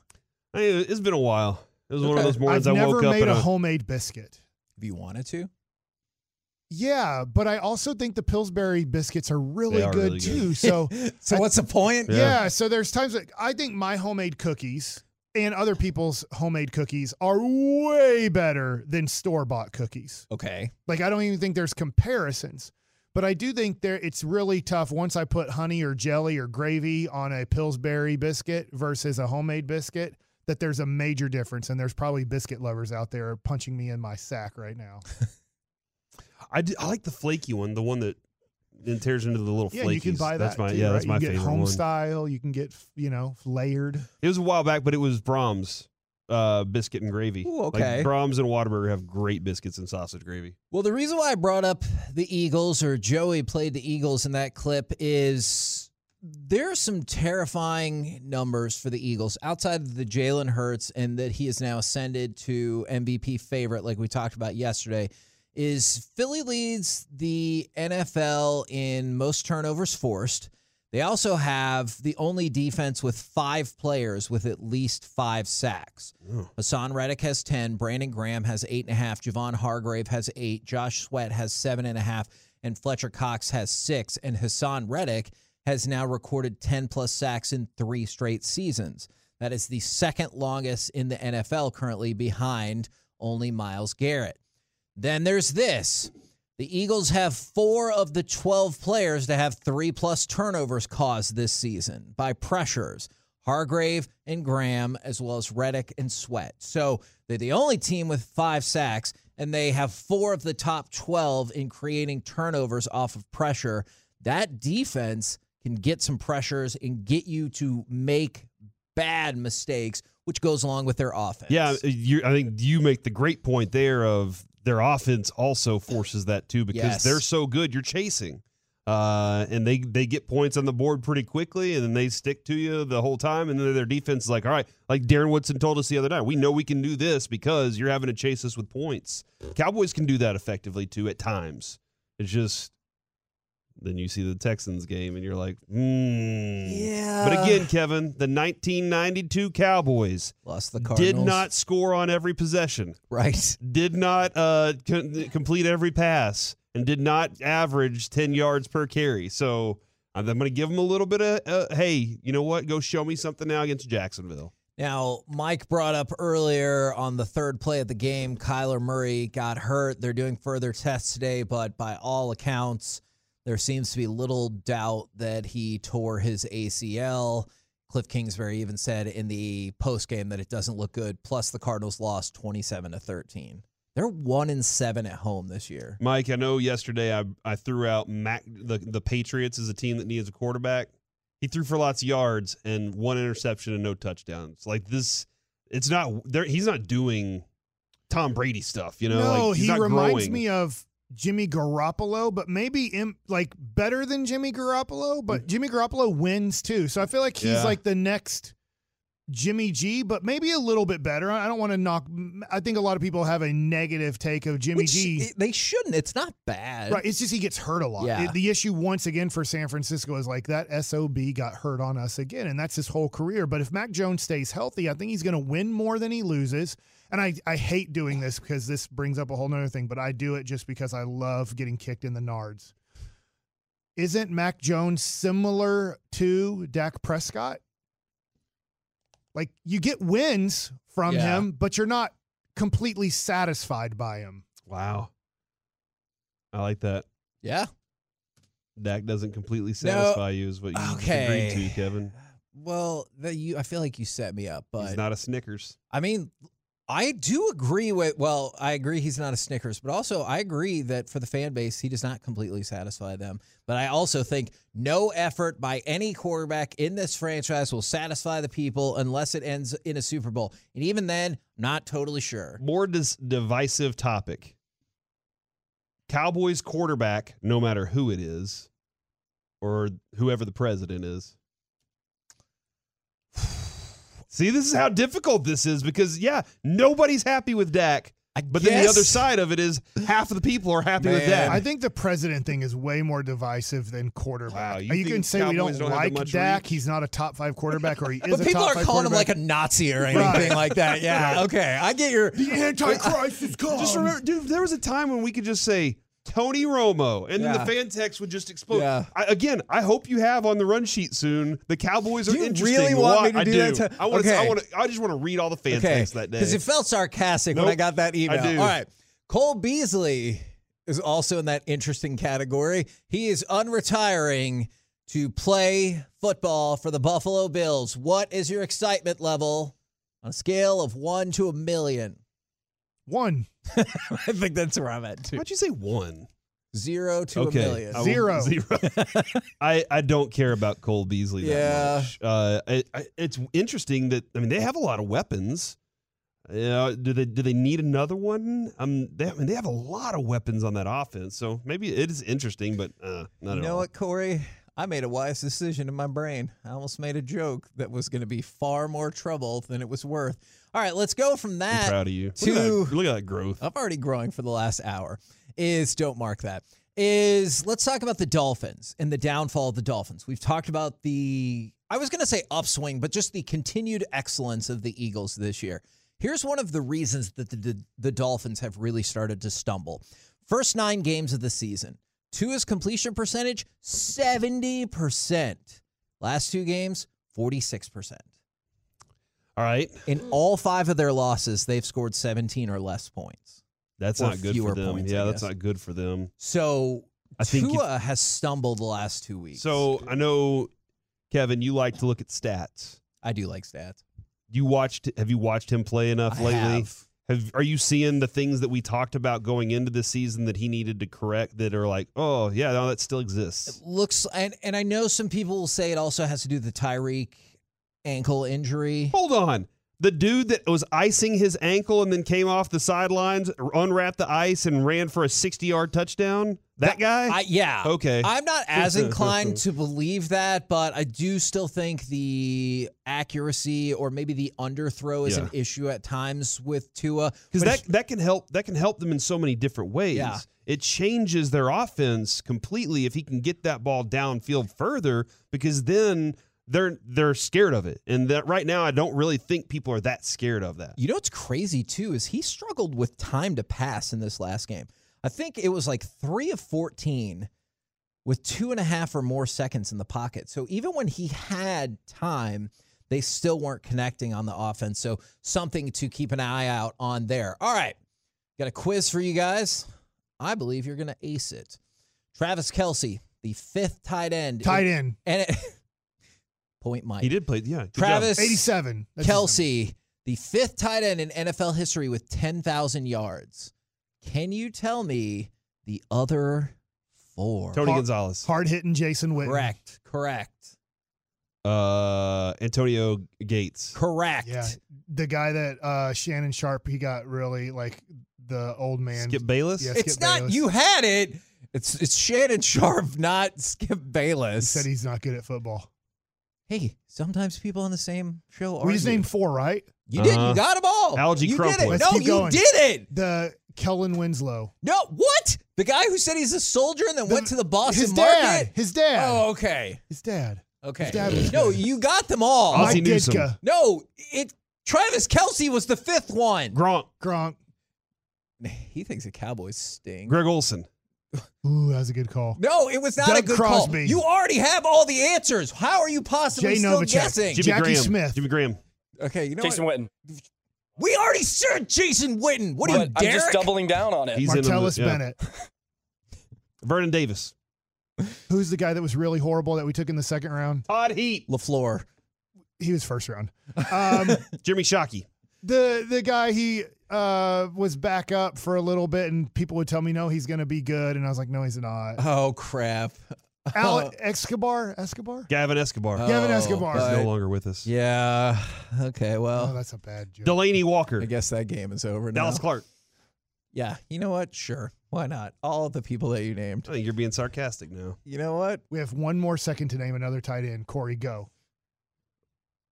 [0.54, 1.60] I mean, it's been a while.
[1.90, 2.24] It was one of Okay.
[2.24, 4.40] those mornings I've I never woke up made a homemade biscuit.
[4.78, 5.48] If you wanted to,
[6.70, 10.24] Yeah, but I also think the Pillsbury biscuits are really are good really good.
[10.40, 10.54] too.
[10.54, 10.88] So
[11.20, 12.08] so I- what's the point?
[12.10, 12.48] yeah.
[12.48, 15.02] so there's times that I think my homemade cookies
[15.34, 20.26] and other people's homemade cookies are way better than store bought cookies.
[20.32, 20.70] Okay.
[20.86, 22.72] Like I don't even think there's comparisons.
[23.14, 26.46] But I do think there it's really tough once I put honey or jelly or
[26.46, 30.14] gravy on a Pillsbury biscuit versus a homemade biscuit
[30.46, 34.00] that there's a major difference and there's probably biscuit lovers out there punching me in
[34.00, 35.00] my sack right now.
[36.52, 38.16] I like the flaky one, the one that
[38.84, 39.94] then tears into the little Yeah, flakies.
[39.94, 40.62] you can buy that's that.
[40.62, 40.92] my too, yeah, right?
[40.92, 41.66] that's my you can get favorite home one.
[41.66, 42.28] style.
[42.28, 44.00] You can get you know layered.
[44.22, 45.88] It was a while back, but it was Braum's
[46.28, 47.44] uh, biscuit and gravy.
[47.46, 47.98] Ooh, okay.
[47.98, 50.54] Like Braum's and Whataburger have great biscuits and sausage gravy.
[50.70, 54.32] Well, the reason why I brought up the Eagles or Joey played the Eagles in
[54.32, 55.90] that clip is
[56.22, 61.32] there are some terrifying numbers for the Eagles outside of the Jalen Hurts and that
[61.32, 65.10] he has now ascended to MVP favorite, like we talked about yesterday.
[65.54, 70.50] Is Philly leads the NFL in most turnovers forced.
[70.90, 76.14] They also have the only defense with five players with at least five sacks.
[76.56, 77.76] Haason Reddick has 10.
[77.76, 78.88] Brandon Graham has 8.5.
[79.20, 80.64] Javon Hargrave has 8.
[80.64, 82.26] Josh Sweat has 7.5.
[82.62, 84.16] And Fletcher Cox has 6.
[84.18, 85.30] And Haason Reddick
[85.66, 89.08] has now recorded 10 plus sacks in three straight seasons.
[89.40, 92.88] That is the second longest in the NFL currently behind
[93.20, 94.38] only Myles Garrett.
[94.96, 96.10] Then there's this.
[96.58, 101.52] The Eagles have four of the 12 players to have three plus turnovers caused this
[101.52, 103.08] season by pressures
[103.46, 106.56] Hargrave and Graham, as well as Reddick and Sweat.
[106.58, 110.90] So they're the only team with five sacks, and they have four of the top
[110.90, 113.84] 12 in creating turnovers off of pressure.
[114.22, 118.44] That defense can get some pressures and get you to make
[118.96, 121.50] bad mistakes, which goes along with their offense.
[121.50, 126.24] Yeah, you, I think you make the great point there of their offense also forces
[126.26, 127.02] that too because Yes.
[127.04, 127.72] they're so good.
[127.72, 128.42] You're chasing,
[128.86, 132.44] uh, and they they get points on the board pretty quickly, and then they stick
[132.46, 133.48] to you the whole time.
[133.50, 136.08] And then their defense is like, all right, like Darren Woodson told us the other
[136.08, 139.24] night, we know we can do this because you're having to chase us with points.
[139.54, 141.78] Cowboys can do that effectively too at times.
[142.18, 142.72] It's just.
[143.80, 146.66] Then you see the Texans game and you're like, hmm.
[146.68, 147.28] Yeah.
[147.28, 153.56] But again, Kevin, the 1992 Cowboys Lost the did not score on every possession, Right.
[153.70, 154.72] did not uh,
[155.30, 159.28] complete every pass, and did not average 10 yards per carry.
[159.28, 159.78] So
[160.14, 162.66] I'm going to give them a little bit of, uh, hey, you know what?
[162.66, 164.52] Go show me something now against Jacksonville.
[164.76, 169.58] Now, Mike brought up earlier on the third play of the game, Kyler Murray got
[169.58, 170.00] hurt.
[170.00, 173.02] They're doing further tests today, but by all accounts,
[173.48, 177.48] there seems to be little doubt that he tore his ACL.
[177.88, 181.16] Cliff Kingsbury even said in the post game that it doesn't look good.
[181.22, 183.62] Plus, the Cardinals lost 27 to 13.
[183.94, 185.96] They're one in seven at home this year.
[185.98, 189.96] Mike, I know yesterday I, I threw out Mac, the, the Patriots as a team
[189.96, 190.88] that needs a quarterback.
[191.40, 194.66] He threw for lots of yards and one interception and no touchdowns.
[194.66, 195.26] Like this,
[195.70, 196.44] it's not, there.
[196.44, 197.44] he's not doing
[198.10, 199.20] Tom Brady stuff, you know?
[199.20, 200.32] no, like, he's he not reminds growing.
[200.34, 200.84] me of
[201.14, 205.24] Jimmy Garoppolo, but maybe im- like better than Jimmy Garoppolo.
[205.24, 207.54] But Jimmy Garoppolo wins too, so I feel like he's Mm.
[207.54, 207.64] Yeah.
[207.64, 208.54] like the next
[209.30, 211.30] Jimmy G, but maybe a little bit better.
[211.30, 212.06] I don't want to knock.
[212.50, 215.32] I think a lot of people have a negative take of Jimmy Which, G.
[215.36, 215.94] they shouldn't.
[215.94, 216.92] It's not bad.
[216.92, 218.06] Right, it's just he gets hurt a lot.
[218.06, 218.30] Yeah.
[218.32, 222.18] The issue once again for San Francisco is like that SOB got hurt on us
[222.18, 223.46] again, and that's his whole career.
[223.46, 226.22] But if Mac Jones stays healthy, I think he's going to win more than he
[226.22, 226.74] loses.
[227.10, 229.98] And I, I hate doing this because this brings up a whole nother thing, but
[229.98, 232.74] I do it just because I love getting kicked in the nards.
[233.96, 237.58] Isn't Mac Jones similar to Dak Prescott?
[239.34, 241.38] Like you get wins from Yeah.
[241.38, 242.12] him, but you're not
[242.56, 244.44] completely satisfied by him.
[244.66, 245.08] Wow.
[246.52, 247.04] I like that.
[247.42, 247.66] Yeah.
[248.80, 251.50] Dak doesn't completely satisfy you, is what you Okay.
[251.50, 252.12] agreed to, Kevin.
[252.54, 255.76] Well, the, you, I feel like you set me up, but He's not a Snickers.
[255.90, 256.30] I mean,
[256.90, 258.16] I do agree with.
[258.18, 261.52] Well, I agree he's not a Snickers, but also I agree that for the fan
[261.52, 263.40] base, he does not completely satisfy them.
[263.66, 268.48] But I also think no effort by any quarterback in this franchise will satisfy the
[268.48, 272.58] people unless it ends in a Super Bowl, and even then, not totally sure.
[272.62, 274.54] More dis- divisive topic.
[276.08, 278.70] Cowboys quarterback, no matter who it is,
[279.60, 281.36] or whoever the president is.
[284.38, 288.12] See, this is how difficult this is because, yeah, nobody's happy with Dak.
[288.46, 291.22] But then the other side of it is half of the people are happy with
[291.22, 291.30] Man.
[291.30, 291.48] that.
[291.50, 294.74] I think the president thing is way more divisive than quarterback.
[294.74, 296.62] Wow, you you, can think say we don't, don't have like much Dak.
[296.62, 296.70] reach?
[296.70, 298.86] He's not a top five quarterback, or he is But a people top are five
[298.86, 301.02] calling him like a Nazi or anything like that.
[301.08, 301.42] Yeah.
[301.42, 301.76] Okay.
[301.82, 302.30] I get your.
[302.30, 303.78] the Antichrist is coming.
[303.80, 305.96] just remember, dude, there was a time when we could just say
[306.28, 308.80] Tony Romo, and then the fan text would just explode.
[308.80, 309.04] Yeah.
[309.16, 311.58] I, again, I hope you have on the run sheet soon.
[311.68, 312.78] The Cowboys are Do you interesting.
[312.78, 313.88] really want me to I do that do.
[313.88, 314.30] to- I want to.
[314.34, 314.48] I Okay.
[314.48, 314.62] want.
[314.76, 315.88] I just want to read all the fan Okay.
[315.88, 316.38] texts that day.
[316.38, 318.42] Because it felt sarcastic when I got that email.
[318.42, 318.60] do.
[318.60, 318.86] All right.
[319.28, 320.40] Cole Beasley
[320.86, 322.86] is also in that interesting category.
[323.08, 324.68] He is unretiring
[325.08, 327.96] to play football for the Buffalo Bills.
[327.96, 329.74] What is your excitement level
[330.22, 332.16] on a scale of one to a million?
[333.08, 333.46] One.
[333.76, 333.82] I
[334.32, 335.36] think that's where I'm at too.
[335.38, 336.28] Why'd you say one?
[336.76, 337.62] Zero to okay.
[337.64, 337.94] a million.
[337.96, 338.40] I will- Zero.
[338.42, 338.78] Zero.
[339.60, 341.96] I, I don't care about Cole Beasley that Yeah.
[342.02, 342.18] much.
[342.22, 345.76] Uh, I, I, it's interesting that I mean they have a lot of weapons.
[346.50, 348.72] You know, do they do they need another one?
[348.78, 351.94] Um, they I mean they have a lot of weapons on that offense, so maybe
[351.94, 353.78] it is interesting, but uh, not You at know all.
[353.78, 354.42] what, Corey?
[354.76, 356.52] I made a wise decision in my brain.
[356.64, 359.88] I almost made a joke that was going to be far more trouble than it
[359.88, 360.38] was worth.
[360.74, 361.84] All right, let's go from that.
[361.84, 362.30] I'm proud of you.
[362.30, 363.58] to look, at that, look at that growth.
[363.62, 365.18] I'm already growing for the last hour.
[365.56, 366.62] Is don't mark that.
[366.96, 370.26] Is let's talk about the Dolphins and the downfall of the Dolphins.
[370.26, 374.68] We've talked about the I was going to say upswing, but just the continued excellence
[374.68, 375.82] of the Eagles this year.
[376.18, 380.02] Here's one of the reasons that the, the, the Dolphins have really started to stumble.
[380.46, 381.96] First nine games of the season,
[382.32, 385.56] Tua's completion percentage 70%.
[386.20, 387.06] Last two games,
[387.36, 388.16] 46%.
[389.58, 393.64] All right, In all five of their losses, they've scored 17 or less points.
[393.98, 394.92] that's not good for them.
[394.92, 396.30] points, yeah, that's not good for them.
[396.36, 397.06] So
[397.40, 399.60] I think Tua has stumbled the last two weeks.
[399.60, 400.68] So I know,
[401.32, 403.00] Kevin, you like to look at stats.
[403.20, 404.04] I do like stats.
[404.48, 405.10] You watched?
[405.18, 406.60] Have you watched him play enough I lately?
[406.60, 407.04] have.
[407.28, 410.56] Have, are you seeing the things that we talked about going into the season that
[410.56, 413.80] he needed to correct that are like, oh yeah, no, that still exists.
[413.80, 416.54] It Looks and and I know some people will say it also has to do
[416.54, 417.30] with the Tyreek
[418.08, 419.10] ankle injury.
[419.14, 419.68] Hold on.
[420.00, 424.30] The dude that was icing his ankle and then came off the sidelines, unwrapped the
[424.30, 426.58] ice, and ran for a 60 yard touchdown?
[426.78, 427.28] That guy?
[427.28, 427.82] I, yeah.
[427.84, 428.22] Okay.
[428.24, 434.10] I'm not as inclined to believe that, but I do still think the accuracy or
[434.10, 437.32] maybe the underthrow is an issue at times with Tua.
[437.50, 440.18] because that, that can help that can help them in so many different ways.
[440.18, 440.38] Yeah.
[440.66, 446.36] It changes their offense completely if he can get that ball downfield further because then
[446.68, 448.00] they're they're scared of it.
[448.06, 450.94] And that right now I don't really think people are that scared of that.
[450.96, 454.68] You know what's crazy too is he struggled with time to pass in this last
[454.68, 454.86] game.
[455.24, 457.48] I think it was like three of 14
[458.24, 460.48] with two and a half or more seconds in the pocket.
[460.48, 462.70] So even when he had time,
[463.08, 464.98] they still weren't connecting on the offense.
[464.98, 467.56] So something to keep an eye out on there.
[467.60, 467.94] All right.
[468.58, 469.86] Got a quiz for you guys.
[470.38, 471.78] I believe you're going to ace it.
[472.36, 474.62] Travis Kelce, the fifth tight end.
[474.62, 475.16] Tight end.
[475.26, 475.56] And it,
[476.80, 477.22] point Mike.
[477.22, 477.86] He did play, yeah.
[477.94, 479.06] Travis 87.
[479.16, 479.94] That's Kelce,
[480.26, 483.72] the fifth tight end in NFL history with 10,000 yards.
[484.26, 485.50] Can you tell me
[485.86, 486.74] the other
[487.34, 487.72] four?
[487.74, 488.44] Tony Har- Gonzalez.
[488.44, 489.46] Hard hitting Jason Witten.
[489.48, 490.00] Correct.
[490.04, 490.52] Correct.
[491.64, 493.92] Uh Antonio Gates.
[493.94, 494.48] Correct.
[494.48, 494.66] Yeah.
[495.08, 497.98] The guy that uh, Shannon Sharpe, he got really like
[498.46, 499.28] the old man.
[499.28, 499.84] Skip Bayless?
[499.84, 500.54] Yeah, It's Skip not Bayless.
[500.54, 501.34] you had it.
[501.74, 504.70] It's it's Shannon Sharpe, not Skip He Bayless.
[504.70, 505.90] said he's not good at football.
[506.68, 508.86] Hey, sometimes people on the same show are.
[508.86, 509.84] We just named four, right?
[510.08, 510.36] You did.
[510.36, 510.48] Uh-huh.
[510.50, 511.16] You got them all.
[511.16, 511.78] Alge you Crumpler.
[511.78, 511.88] did it.
[511.90, 512.52] Let's no, keep you going.
[512.52, 513.14] did it.
[513.14, 514.72] The Kellen Winslow.
[514.82, 515.56] No, what?
[515.76, 518.14] The guy who said he's a soldier and then The- went to the Boston his
[518.14, 518.40] market.
[518.42, 518.70] dad.
[518.74, 519.28] His dad.
[519.30, 520.00] Oh, okay.
[520.08, 520.60] His dad.
[520.84, 521.04] Okay.
[521.04, 521.78] His dad was no, good.
[521.78, 522.74] you got them all.
[522.74, 523.34] Ozzie Mike Newsome.
[523.34, 523.58] Ditka.
[523.62, 524.02] No,
[524.32, 524.52] it.
[524.86, 526.72] Travis Kelce was the fifth one.
[526.72, 527.06] Gronk.
[527.22, 527.56] Gronk.
[528.90, 530.28] He thinks the Cowboys stink.
[530.28, 530.84] Greg Olsen.
[531.66, 532.56] Ooh, that was a good call.
[532.58, 533.92] No, it was not a good Crosby.
[533.98, 534.02] call.
[534.08, 535.70] You already have all the answers.
[535.70, 537.12] How are you possibly Jay still Novacek.
[537.12, 537.54] guessing?
[537.56, 537.96] Jimmy Jackie Graham.
[537.96, 538.34] Smith.
[538.34, 538.78] Jimmy Graham.
[539.20, 539.98] Okay, you know Jason what?
[540.00, 540.08] Witten.
[540.98, 542.74] We already said Jason Witten.
[542.76, 543.34] What are you, But I'm Derek?
[543.40, 544.38] just doubling down on it.
[544.38, 545.04] He's in on the- Martellus yeah.
[545.04, 545.40] Bennett.
[546.84, 547.54] Vernon Davis.
[548.50, 550.84] Who's the guy that was really horrible that we took in the second round?
[550.86, 551.48] Todd Heap.
[551.48, 552.04] Lafleur.
[552.80, 553.50] He was first round.
[553.92, 554.28] Um,
[554.62, 555.26] Jimmy Shockey.
[555.62, 559.88] the the guy he uh, was back up for a little bit, and people would
[559.88, 562.16] tell me no, he's going to be good, and I was like, no, he's not.
[562.24, 563.12] Oh crap.
[563.74, 566.16] Al Escobar, Escobar, Gavin Escobar.
[566.18, 566.94] Gavin Oh, Escobar.
[566.94, 567.86] He's but- no longer with us.
[567.86, 568.56] Yeah.
[569.00, 569.34] Okay.
[569.36, 570.46] Oh, Well, that's a bad joke.
[570.46, 571.20] Delanie Walker.
[571.20, 572.42] I guess that game is over now.
[572.44, 572.84] Dallas Clark.
[573.74, 573.96] Yeah.
[574.08, 574.54] You know what?
[574.54, 574.90] Sure.
[575.10, 575.52] Why not?
[575.62, 576.86] All of the people that you named.
[576.88, 578.16] I think you're being sarcastic now.
[578.24, 578.80] You know what?
[578.90, 580.86] We have one more second to name another tight end.
[580.86, 581.50] Corey, go.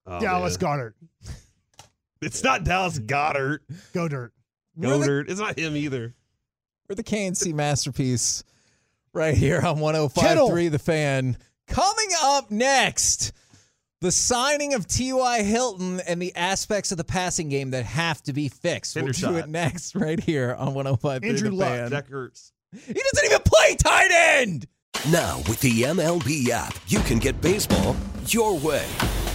[0.07, 0.79] Oh, Dallas man.
[0.79, 0.95] Goedert.
[2.23, 3.61] It's not Dallas Goedert.
[3.93, 4.33] Go dirt.
[4.77, 5.31] We're the- Goedert.
[5.31, 6.15] It's not him either.
[6.89, 8.45] We're the KNC masterpiece
[9.13, 11.37] right here on 105.3 The Fan.
[11.67, 13.33] Coming up next,
[14.01, 15.43] the signing of T.Y.
[15.43, 18.95] Hilton and the aspects of the passing game that have to be fixed.
[18.95, 19.29] We'll Hendershot.
[19.29, 21.69] do it next right here on 105.3 Andrew The Luck.
[21.69, 21.91] Fan.
[21.91, 22.53] Jack Hurts.
[22.73, 24.67] He doesn't even play tight end.
[25.11, 27.97] Now, with the MLB app, you can get baseball
[28.29, 28.87] your way.